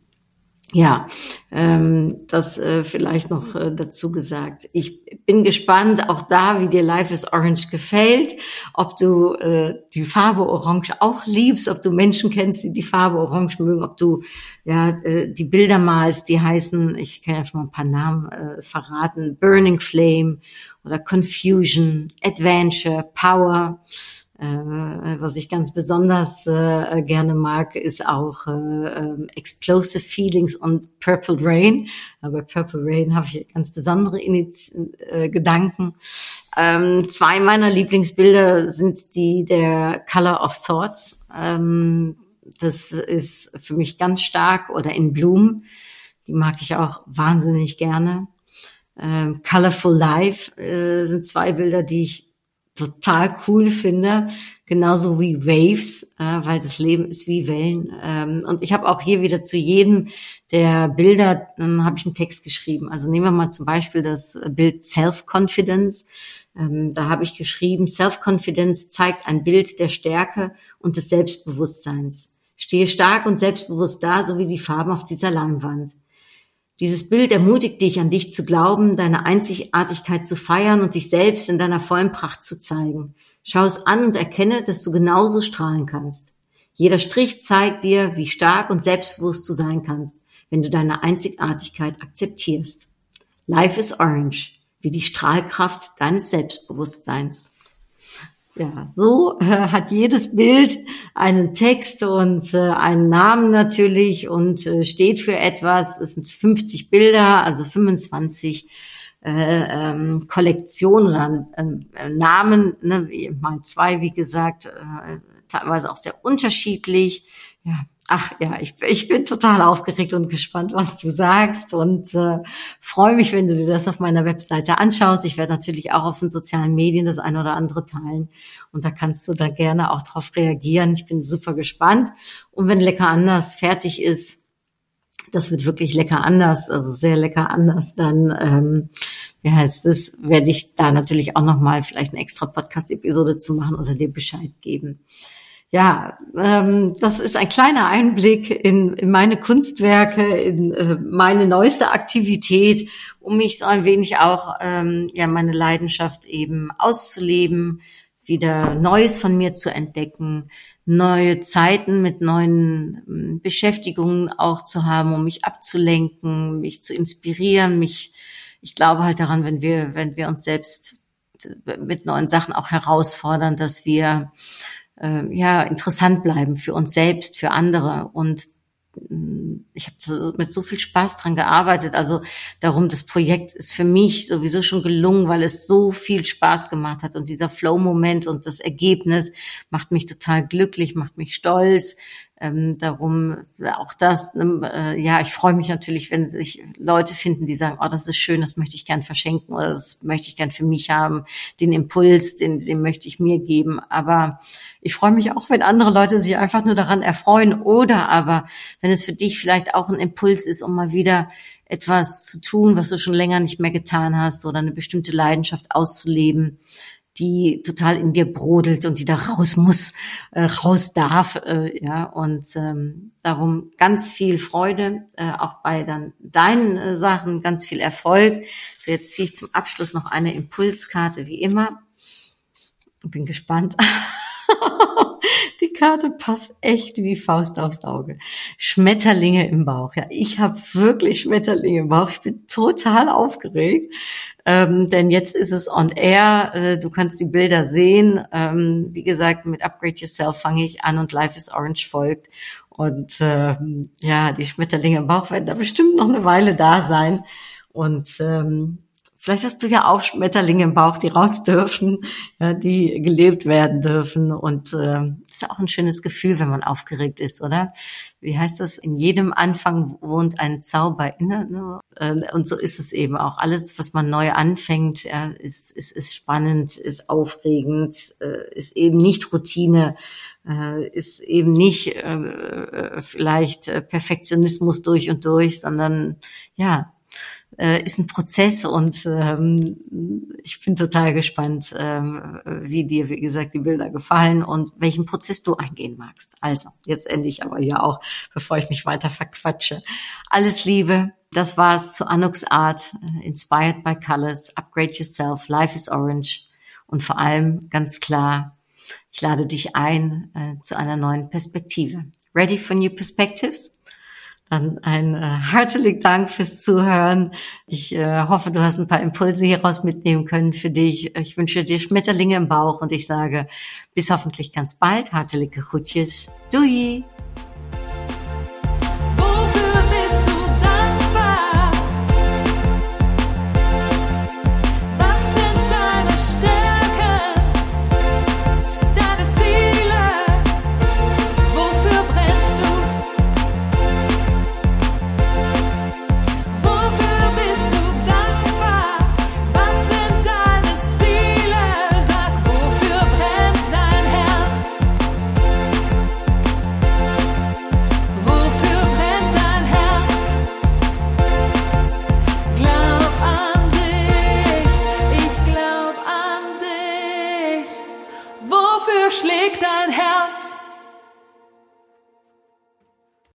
Ja, 0.75 1.07
ähm, 1.51 2.23
das 2.29 2.59
äh, 2.59 2.83
vielleicht 2.83 3.29
noch 3.29 3.55
äh, 3.55 3.75
dazu 3.75 4.11
gesagt. 4.11 4.67
Ich 4.73 5.05
bin 5.27 5.45
gespannt, 5.45 6.09
auch 6.09 6.23
da, 6.23 6.63
wie 6.63 6.69
dir 6.69 6.83
Life 6.83 7.13
is 7.13 7.31
Orange 7.31 7.69
gefällt, 7.71 8.33
ob 8.73 8.97
du 8.97 9.35
äh, 9.35 9.75
die 9.93 10.07
Farbe 10.07 10.49
Orange 10.49 10.95
auch 11.01 11.27
liebst, 11.27 11.69
ob 11.69 11.83
du 11.83 11.91
Menschen 11.91 12.31
kennst, 12.31 12.63
die 12.63 12.73
die 12.73 12.83
Farbe 12.83 13.19
Orange 13.19 13.63
mögen, 13.63 13.85
ob 13.85 13.99
du 13.99 14.23
ja 14.65 14.99
äh, 15.05 15.31
die 15.31 15.45
Bilder 15.45 15.79
malst, 15.79 16.31
die 16.31 16.41
heißen, 16.41 16.97
ich 16.97 17.23
kann 17.23 17.35
ja 17.35 17.45
schon 17.45 17.61
mal 17.61 17.67
ein 17.67 17.71
paar 17.71 17.85
Namen 17.85 18.33
äh, 18.33 18.63
verraten, 18.63 19.37
Burning 19.39 19.79
Flame 19.79 20.39
oder 20.85 20.99
Confusion, 20.99 22.11
Adventure, 22.23 23.11
Power. 23.15 23.79
Äh, 24.39 25.21
was 25.21 25.37
ich 25.37 25.49
ganz 25.49 25.73
besonders 25.73 26.47
äh, 26.47 27.03
gerne 27.03 27.35
mag, 27.35 27.77
ist 27.77 28.07
auch 28.07 28.47
äh, 28.47 28.51
ähm, 28.51 29.29
Explosive 29.37 30.03
Feelings 30.03 30.57
und 30.57 30.99
Purple 31.01 31.39
Rain. 31.41 31.89
Aber 32.21 32.43
Purple 32.43 32.81
Rain 32.83 33.15
habe 33.15 33.27
ich 33.27 33.47
ganz 33.53 33.71
besondere 33.71 34.21
Iniz 34.21 34.75
äh, 34.99 35.29
Gedanken. 35.29 35.95
Ähm, 36.57 37.09
zwei 37.09 37.41
meiner 37.41 37.71
Lieblingsbilder 37.71 38.69
sind 38.69 39.15
die 39.15 39.45
der 39.45 40.05
Color 40.11 40.43
of 40.43 40.59
Thoughts. 40.67 41.27
Ähm, 41.35 42.17
das 42.61 42.93
ist 42.93 43.51
für 43.61 43.75
mich 43.75 43.99
ganz 43.99 44.23
stark 44.23 44.71
oder 44.71 44.93
in 44.93 45.13
Bloom. 45.13 45.65
Die 46.27 46.33
mag 46.33 46.57
ich 46.61 46.75
auch 46.75 47.03
wahnsinnig 47.07 47.79
gerne. 47.79 48.29
Ähm, 48.99 49.43
Colorful 49.49 49.97
Life 49.97 50.61
äh, 50.61 51.07
sind 51.07 51.25
zwei 51.25 51.53
Bilder, 51.53 51.83
die 51.83 52.03
ich 52.03 52.32
total 52.75 53.37
cool 53.47 53.71
finde, 53.71 54.31
genauso 54.67 55.21
wie 55.21 55.45
Waves, 55.45 56.15
äh, 56.19 56.41
weil 56.45 56.59
das 56.59 56.79
Leben 56.79 57.07
ist 57.07 57.27
wie 57.27 57.47
Wellen. 57.47 57.93
Ähm, 58.03 58.43
und 58.47 58.63
ich 58.63 58.73
habe 58.73 58.89
auch 58.89 59.01
hier 59.01 59.21
wieder 59.21 59.43
zu 59.43 59.57
jedem 59.57 60.09
der 60.51 60.89
Bilder, 60.89 61.49
dann 61.57 61.85
habe 61.85 61.99
ich 61.99 62.07
einen 62.07 62.15
Text 62.15 62.45
geschrieben. 62.45 62.89
Also 62.89 63.11
nehmen 63.11 63.27
wir 63.27 63.31
mal 63.31 63.51
zum 63.51 63.67
Beispiel 63.67 64.03
das 64.03 64.39
Bild 64.51 64.85
Self-Confidence. 64.85 66.07
Ähm, 66.57 66.93
da 66.95 67.09
habe 67.09 67.25
ich 67.25 67.37
geschrieben, 67.37 67.89
Self-Confidence 67.89 68.91
zeigt 68.91 69.27
ein 69.27 69.45
Bild 69.45 69.79
der 69.79 69.89
Stärke 69.89 70.53
und 70.79 70.97
des 70.97 71.09
Selbstbewusstseins. 71.09 72.41
Stehe 72.57 72.87
stark 72.87 73.27
und 73.27 73.39
selbstbewusst 73.39 74.03
da, 74.03 74.25
so 74.25 74.39
wie 74.39 74.47
die 74.47 74.59
Farben 74.59 74.93
auf 74.93 75.05
dieser 75.05 75.31
Leinwand. 75.31 75.93
Dieses 76.83 77.09
Bild 77.09 77.31
ermutigt 77.31 77.81
dich, 77.81 78.01
an 78.01 78.11
dich 78.11 78.33
zu 78.33 78.45
glauben, 78.45 78.97
deine 78.97 79.25
Einzigartigkeit 79.25 80.27
zu 80.27 80.35
feiern 80.35 80.81
und 80.81 80.97
dich 80.97 81.11
selbst 81.11 81.49
in 81.49 81.57
deiner 81.57 81.79
vollen 81.79 82.11
Pracht 82.11 82.43
zu 82.43 82.59
zeigen. 82.59 83.15
Schau 83.45 83.65
es 83.65 83.87
an 83.87 84.07
und 84.07 84.17
erkenne, 84.17 84.65
dass 84.65 84.83
du 84.83 84.91
genauso 84.91 85.43
strahlen 85.43 85.87
kannst. 85.87 86.33
Jeder 86.75 86.99
Strich 86.99 87.41
zeigt 87.41 87.85
dir, 87.85 88.17
wie 88.17 88.27
stark 88.27 88.69
und 88.69 88.83
selbstbewusst 88.83 89.49
du 89.49 89.53
sein 89.55 89.85
kannst, 89.85 90.17
wenn 90.51 90.61
du 90.61 90.71
deine 90.71 91.05
Einzigartigkeit 91.05 92.03
akzeptierst. 92.03 92.89
Life 93.47 93.79
is 93.79 94.01
orange, 94.01 94.59
wie 94.81 94.91
die 94.91 95.03
Strahlkraft 95.03 95.93
deines 96.01 96.31
Selbstbewusstseins. 96.31 97.59
Ja, 98.55 98.87
so 98.87 99.39
äh, 99.41 99.45
hat 99.45 99.91
jedes 99.91 100.37
Bild 100.37 100.77
einen 101.15 101.55
Text 101.55 102.03
und 102.03 102.53
äh, 102.53 102.59
einen 102.59 103.09
Namen 103.09 103.51
natürlich 103.51 104.29
und 104.29 104.67
äh, 104.67 104.85
steht 104.85 105.21
für 105.21 105.37
etwas. 105.37 106.01
Es 106.01 106.15
sind 106.15 106.29
50 106.29 106.91
Bilder, 106.91 107.45
also 107.45 107.65
25 107.65 108.69
äh, 109.25 109.31
ähm, 109.31 110.27
Kollektionen 110.29 111.07
oder 111.09 111.47
äh, 111.57 112.09
Namen, 112.11 112.77
ne, 112.83 113.09
mal 113.41 113.61
zwei, 113.63 114.03
wie 114.03 114.11
gesagt, 114.11 114.67
äh, 114.67 115.19
teilweise 115.49 115.91
auch 115.91 115.97
sehr 115.97 116.23
unterschiedlich. 116.23 117.25
Ja, 117.65 117.87
Ach 118.09 118.33
ja, 118.41 118.59
ich, 118.61 118.75
ich 118.83 119.07
bin 119.07 119.25
total 119.25 119.63
aufgeregt 119.63 120.13
und 120.13 120.29
gespannt, 120.29 120.73
was 120.75 120.99
du 120.99 121.11
sagst 121.11 121.73
und 121.73 122.13
äh, 122.15 122.39
freue 122.81 123.15
mich, 123.15 123.33
wenn 123.33 123.47
du 123.47 123.55
dir 123.55 123.67
das 123.67 123.87
auf 123.87 124.01
meiner 124.01 124.25
Webseite 124.25 124.79
anschaust. 124.79 125.25
Ich 125.25 125.39
werde 125.39 125.53
natürlich 125.53 125.93
auch 125.93 126.03
auf 126.03 126.19
den 126.19 126.31
sozialen 126.31 126.75
Medien 126.75 127.07
das 127.07 127.21
eine 127.21 127.41
oder 127.41 127.55
andere 127.55 127.87
teilen 127.87 128.29
und 128.73 128.85
da 128.85 128.91
kannst 128.91 129.27
du 129.29 129.35
da 129.35 129.49
gerne 129.49 129.93
auch 129.93 130.03
drauf 130.03 130.33
reagieren. 130.35 130.95
Ich 130.95 131.07
bin 131.07 131.23
super 131.23 131.55
gespannt 131.55 132.09
und 132.51 132.67
wenn 132.67 132.81
lecker 132.81 133.07
anders 133.07 133.55
fertig 133.55 134.03
ist, 134.03 134.51
das 135.31 135.51
wird 135.51 135.65
wirklich 135.65 135.95
lecker 135.95 136.25
anders, 136.25 136.71
also 136.71 136.91
sehr 136.91 137.17
lecker 137.17 137.51
anders, 137.51 137.95
dann 137.95 138.37
ähm, 138.39 138.89
wie 139.43 139.51
heißt 139.51 139.87
es, 139.87 140.19
werde 140.23 140.51
ich 140.51 140.75
da 140.75 140.93
natürlich 140.93 141.37
auch 141.37 141.43
nochmal 141.43 141.83
vielleicht 141.83 142.13
eine 142.13 142.23
extra 142.23 142.47
Podcast-Episode 142.47 143.39
zu 143.39 143.55
machen 143.55 143.77
oder 143.77 143.95
dir 143.95 144.13
Bescheid 144.13 144.53
geben. 144.61 145.01
Ja, 145.75 146.19
ähm, 146.37 146.95
das 147.01 147.19
ist 147.19 147.35
ein 147.35 147.49
kleiner 147.49 147.87
Einblick 147.87 148.51
in, 148.51 148.93
in 148.93 149.11
meine 149.11 149.39
Kunstwerke, 149.39 150.23
in 150.37 150.75
äh, 150.75 150.97
meine 150.97 151.47
neueste 151.47 151.93
Aktivität, 151.93 152.91
um 153.21 153.39
mich 153.39 153.59
so 153.59 153.65
ein 153.65 153.87
wenig 153.87 154.19
auch, 154.19 154.57
ähm, 154.61 155.09
ja, 155.15 155.27
meine 155.27 155.53
Leidenschaft 155.53 156.27
eben 156.27 156.71
auszuleben, 156.79 157.81
wieder 158.23 158.75
Neues 158.75 159.19
von 159.19 159.39
mir 159.39 159.55
zu 159.55 159.73
entdecken, 159.73 160.51
neue 160.85 161.41
Zeiten 161.41 162.03
mit 162.03 162.21
neuen 162.21 163.03
ähm, 163.09 163.41
Beschäftigungen 163.43 164.29
auch 164.29 164.65
zu 164.65 164.85
haben, 164.85 165.15
um 165.15 165.25
mich 165.25 165.47
abzulenken, 165.47 166.61
mich 166.61 166.83
zu 166.83 166.93
inspirieren, 166.93 167.79
mich, 167.79 168.13
ich 168.61 168.75
glaube 168.75 169.05
halt 169.05 169.21
daran, 169.21 169.43
wenn 169.45 169.63
wir, 169.63 169.95
wenn 169.95 170.17
wir 170.17 170.29
uns 170.29 170.45
selbst 170.45 171.03
mit 171.79 172.05
neuen 172.05 172.29
Sachen 172.29 172.53
auch 172.53 172.71
herausfordern, 172.71 173.57
dass 173.57 173.87
wir 173.87 174.33
äh, 175.01 175.25
ja 175.35 175.63
interessant 175.63 176.23
bleiben 176.23 176.57
für 176.57 176.75
uns 176.75 176.93
selbst, 176.93 177.39
für 177.39 177.51
andere 177.51 178.11
und 178.13 178.43
mm, 179.09 179.65
ich 179.75 179.87
habe 179.87 180.35
mit 180.37 180.53
so 180.53 180.63
viel 180.63 180.79
Spaß 180.79 181.17
dran 181.17 181.37
gearbeitet. 181.37 181.95
Also 181.95 182.23
darum, 182.61 182.89
das 182.89 183.05
Projekt 183.05 183.55
ist 183.55 183.73
für 183.73 183.85
mich 183.85 184.27
sowieso 184.27 184.63
schon 184.63 184.83
gelungen, 184.83 185.29
weil 185.29 185.43
es 185.43 185.67
so 185.67 185.93
viel 185.93 186.25
Spaß 186.25 186.71
gemacht 186.71 187.03
hat. 187.03 187.17
Und 187.17 187.29
dieser 187.29 187.49
Flow-Moment 187.49 188.27
und 188.27 188.47
das 188.47 188.61
Ergebnis 188.61 189.33
macht 189.71 189.93
mich 189.93 190.07
total 190.07 190.47
glücklich, 190.47 190.95
macht 190.95 191.17
mich 191.17 191.35
stolz. 191.35 191.97
Ähm, 192.43 192.77
darum 192.77 193.37
auch 193.79 193.95
das, 193.95 194.35
ähm, 194.35 194.65
äh, 194.65 194.99
ja, 195.01 195.21
ich 195.21 195.33
freue 195.33 195.55
mich 195.55 195.69
natürlich, 195.69 196.11
wenn 196.11 196.27
sich 196.27 196.61
Leute 196.77 197.15
finden, 197.15 197.47
die 197.47 197.55
sagen, 197.55 197.79
oh, 197.81 197.87
das 197.89 198.09
ist 198.09 198.17
schön, 198.17 198.41
das 198.41 198.57
möchte 198.57 198.75
ich 198.75 198.85
gern 198.85 199.03
verschenken 199.03 199.55
oder 199.55 199.71
das 199.71 200.03
möchte 200.03 200.29
ich 200.29 200.35
gern 200.35 200.51
für 200.51 200.65
mich 200.65 200.91
haben, 200.91 201.25
den 201.61 201.73
Impuls, 201.73 202.35
den, 202.35 202.59
den 202.59 202.83
möchte 202.83 203.07
ich 203.07 203.21
mir 203.21 203.39
geben. 203.39 203.79
Aber 203.89 204.41
ich 204.81 204.93
freue 204.93 205.13
mich 205.13 205.31
auch, 205.31 205.51
wenn 205.51 205.63
andere 205.63 205.93
Leute 205.93 206.21
sich 206.21 206.37
einfach 206.37 206.65
nur 206.65 206.75
daran 206.75 207.01
erfreuen 207.01 207.63
oder 207.63 208.09
aber, 208.09 208.49
wenn 208.81 208.91
es 208.91 209.05
für 209.05 209.13
dich 209.13 209.39
vielleicht 209.39 209.77
auch 209.77 209.89
ein 209.89 210.01
Impuls 210.01 210.45
ist, 210.45 210.63
um 210.63 210.75
mal 210.75 210.91
wieder 210.91 211.29
etwas 211.67 212.25
zu 212.25 212.41
tun, 212.41 212.77
was 212.77 212.89
du 212.89 212.99
schon 212.99 213.15
länger 213.15 213.39
nicht 213.39 213.61
mehr 213.61 213.71
getan 213.71 214.21
hast 214.21 214.45
oder 214.47 214.59
eine 214.59 214.73
bestimmte 214.73 215.13
Leidenschaft 215.13 215.67
auszuleben, 215.71 216.59
die 217.19 217.63
total 217.65 217.99
in 217.99 218.13
dir 218.13 218.33
brodelt 218.33 218.87
und 218.87 218.99
die 218.99 219.05
da 219.05 219.17
raus 219.17 219.57
muss, 219.57 219.93
äh, 220.31 220.45
raus 220.45 220.93
darf, 220.93 221.37
äh, 221.37 221.85
ja 221.85 222.05
und 222.05 222.47
ähm, 222.57 223.13
darum 223.23 223.71
ganz 223.77 224.11
viel 224.11 224.39
Freude 224.39 225.07
äh, 225.17 225.31
auch 225.33 225.63
bei 225.63 225.83
dann 225.83 226.15
deinen 226.19 226.77
äh, 226.77 226.97
Sachen, 226.97 227.43
ganz 227.43 227.67
viel 227.67 227.81
Erfolg. 227.81 228.45
So 228.79 228.91
jetzt 228.91 229.13
ziehe 229.13 229.27
ich 229.27 229.37
zum 229.37 229.49
Abschluss 229.53 229.93
noch 229.93 230.07
eine 230.07 230.35
Impulskarte 230.35 231.27
wie 231.27 231.43
immer. 231.43 231.83
Bin 233.05 233.27
gespannt. 233.27 233.77
Die 235.61 235.73
Karte 235.73 236.11
passt 236.11 236.57
echt 236.61 236.97
wie 236.97 237.17
Faust 237.17 237.59
aufs 237.59 237.85
Auge. 237.85 238.19
Schmetterlinge 238.59 239.49
im 239.49 239.65
Bauch. 239.65 239.95
Ja, 239.95 240.07
ich 240.11 240.39
habe 240.39 240.59
wirklich 240.73 241.21
Schmetterlinge 241.21 241.81
im 241.81 241.89
Bauch. 241.89 242.11
Ich 242.11 242.21
bin 242.21 242.47
total 242.47 243.09
aufgeregt, 243.09 243.93
ähm, 244.45 244.89
denn 244.91 245.11
jetzt 245.11 245.37
ist 245.37 245.53
es 245.53 245.69
on 245.69 245.91
air. 245.91 246.53
Äh, 246.55 246.79
du 246.79 246.91
kannst 246.91 247.21
die 247.21 247.27
Bilder 247.27 247.65
sehen. 247.65 248.21
Ähm, 248.33 248.89
wie 248.93 249.05
gesagt, 249.05 249.47
mit 249.47 249.63
Upgrade 249.63 249.97
Yourself 249.97 250.39
fange 250.39 250.65
ich 250.65 250.85
an 250.85 250.99
und 250.99 251.13
Life 251.13 251.37
is 251.37 251.53
Orange 251.53 251.89
folgt. 251.89 252.29
Und 252.69 253.19
ähm, 253.21 253.91
ja, 254.01 254.33
die 254.33 254.47
Schmetterlinge 254.47 254.99
im 254.99 255.07
Bauch 255.07 255.31
werden 255.31 255.47
da 255.47 255.55
bestimmt 255.55 255.97
noch 255.97 256.09
eine 256.09 256.25
Weile 256.25 256.55
da 256.55 256.89
sein. 256.89 257.25
Und 257.73 258.19
ähm, 258.21 258.79
Vielleicht 259.25 259.45
hast 259.45 259.63
du 259.63 259.69
ja 259.69 259.87
auch 259.87 260.01
Schmetterlinge 260.01 260.65
im 260.65 260.75
Bauch, 260.75 260.99
die 260.99 261.07
raus 261.07 261.45
dürfen, 261.45 262.01
ja, 262.41 262.55
die 262.55 263.01
gelebt 263.01 263.47
werden 263.47 263.81
dürfen. 263.81 264.33
Und 264.33 264.73
äh, 264.73 265.13
ist 265.43 265.51
auch 265.51 265.59
ein 265.59 265.69
schönes 265.69 266.03
Gefühl, 266.03 266.39
wenn 266.39 266.49
man 266.49 266.63
aufgeregt 266.63 267.21
ist, 267.21 267.43
oder? 267.43 267.73
Wie 268.21 268.39
heißt 268.39 268.61
das? 268.61 268.79
In 268.79 268.99
jedem 268.99 269.33
Anfang 269.33 269.99
wohnt 270.01 270.41
ein 270.41 270.61
Zauber 270.63 271.19
inne. 271.21 271.49
Ne? 271.51 271.81
Äh, 271.97 272.33
und 272.33 272.47
so 272.47 272.57
ist 272.57 272.79
es 272.79 272.93
eben 272.93 273.17
auch. 273.17 273.39
Alles, 273.39 273.79
was 273.79 273.93
man 273.93 274.11
neu 274.11 274.33
anfängt, 274.33 275.05
ist, 275.39 275.71
ist, 275.71 275.93
ist 275.93 276.15
spannend, 276.15 276.77
ist 276.77 277.09
aufregend, 277.09 277.97
äh, 278.21 278.55
ist 278.55 278.77
eben 278.77 278.99
nicht 278.99 279.33
Routine 279.33 279.97
äh, 280.49 280.89
ist 280.89 281.21
eben 281.21 281.53
nicht 281.53 281.95
äh, 281.95 283.01
vielleicht 283.01 283.67
Perfektionismus 283.89 284.83
durch 284.83 285.09
und 285.11 285.25
durch, 285.25 285.61
sondern 285.61 286.17
ja, 286.57 286.93
äh, 287.59 287.83
ist 287.83 287.99
ein 287.99 288.07
Prozess 288.07 288.65
und 288.65 289.05
ähm, 289.07 289.77
ich 290.43 290.65
bin 290.65 290.77
total 290.77 291.15
gespannt, 291.15 291.75
ähm, 291.77 292.41
wie 292.45 292.85
dir, 292.85 293.09
wie 293.09 293.21
gesagt, 293.21 293.55
die 293.55 293.61
Bilder 293.61 293.91
gefallen 293.91 294.43
und 294.43 294.73
welchen 294.77 295.07
Prozess 295.07 295.43
du 295.43 295.57
eingehen 295.57 295.97
magst. 295.97 296.37
Also, 296.41 296.71
jetzt 296.87 297.07
ende 297.07 297.29
ich 297.29 297.43
aber 297.43 297.59
hier 297.59 297.83
auch, 297.83 298.01
bevor 298.35 298.59
ich 298.59 298.71
mich 298.71 298.87
weiter 298.87 299.11
verquatsche. 299.11 299.83
Alles 300.29 300.65
Liebe. 300.65 301.13
Das 301.35 301.57
war's 301.57 301.95
zu 301.95 302.07
Anuks 302.07 302.45
Art, 302.45 302.93
äh, 303.03 303.27
Inspired 303.27 303.83
by 303.83 303.95
Colors, 303.95 304.55
Upgrade 304.57 304.93
Yourself, 304.93 305.49
Life 305.49 305.75
is 305.75 305.89
Orange 305.89 306.47
und 306.87 307.03
vor 307.03 307.19
allem 307.19 307.71
ganz 307.71 308.01
klar, 308.01 308.59
ich 309.11 309.23
lade 309.23 309.47
dich 309.47 309.75
ein 309.75 310.31
äh, 310.35 310.61
zu 310.61 310.77
einer 310.77 310.97
neuen 310.97 311.31
Perspektive. 311.31 312.05
Ready 312.35 312.59
for 312.59 312.77
new 312.77 312.91
perspectives? 312.91 313.75
Dann 314.53 314.77
ein 314.83 315.15
äh, 315.15 315.21
herzlichen 315.21 316.01
Dank 316.01 316.29
fürs 316.29 316.61
Zuhören. 316.61 317.31
Ich 317.67 317.95
äh, 317.95 318.25
hoffe, 318.25 318.51
du 318.51 318.61
hast 318.61 318.79
ein 318.79 318.87
paar 318.87 319.01
Impulse 319.01 319.47
hieraus 319.47 319.83
mitnehmen 319.83 320.27
können 320.27 320.53
für 320.53 320.69
dich. 320.69 321.17
Ich 321.17 321.39
wünsche 321.39 321.65
dir 321.65 321.81
Schmetterlinge 321.81 322.37
im 322.37 322.49
Bauch 322.49 322.83
und 322.83 322.93
ich 322.93 323.07
sage 323.07 323.49
bis 323.95 324.11
hoffentlich 324.11 324.53
ganz 324.53 324.75
bald. 324.75 325.15
Hartelijke 325.15 325.63
groetjes. 325.63 326.35
Doei! 326.53 327.03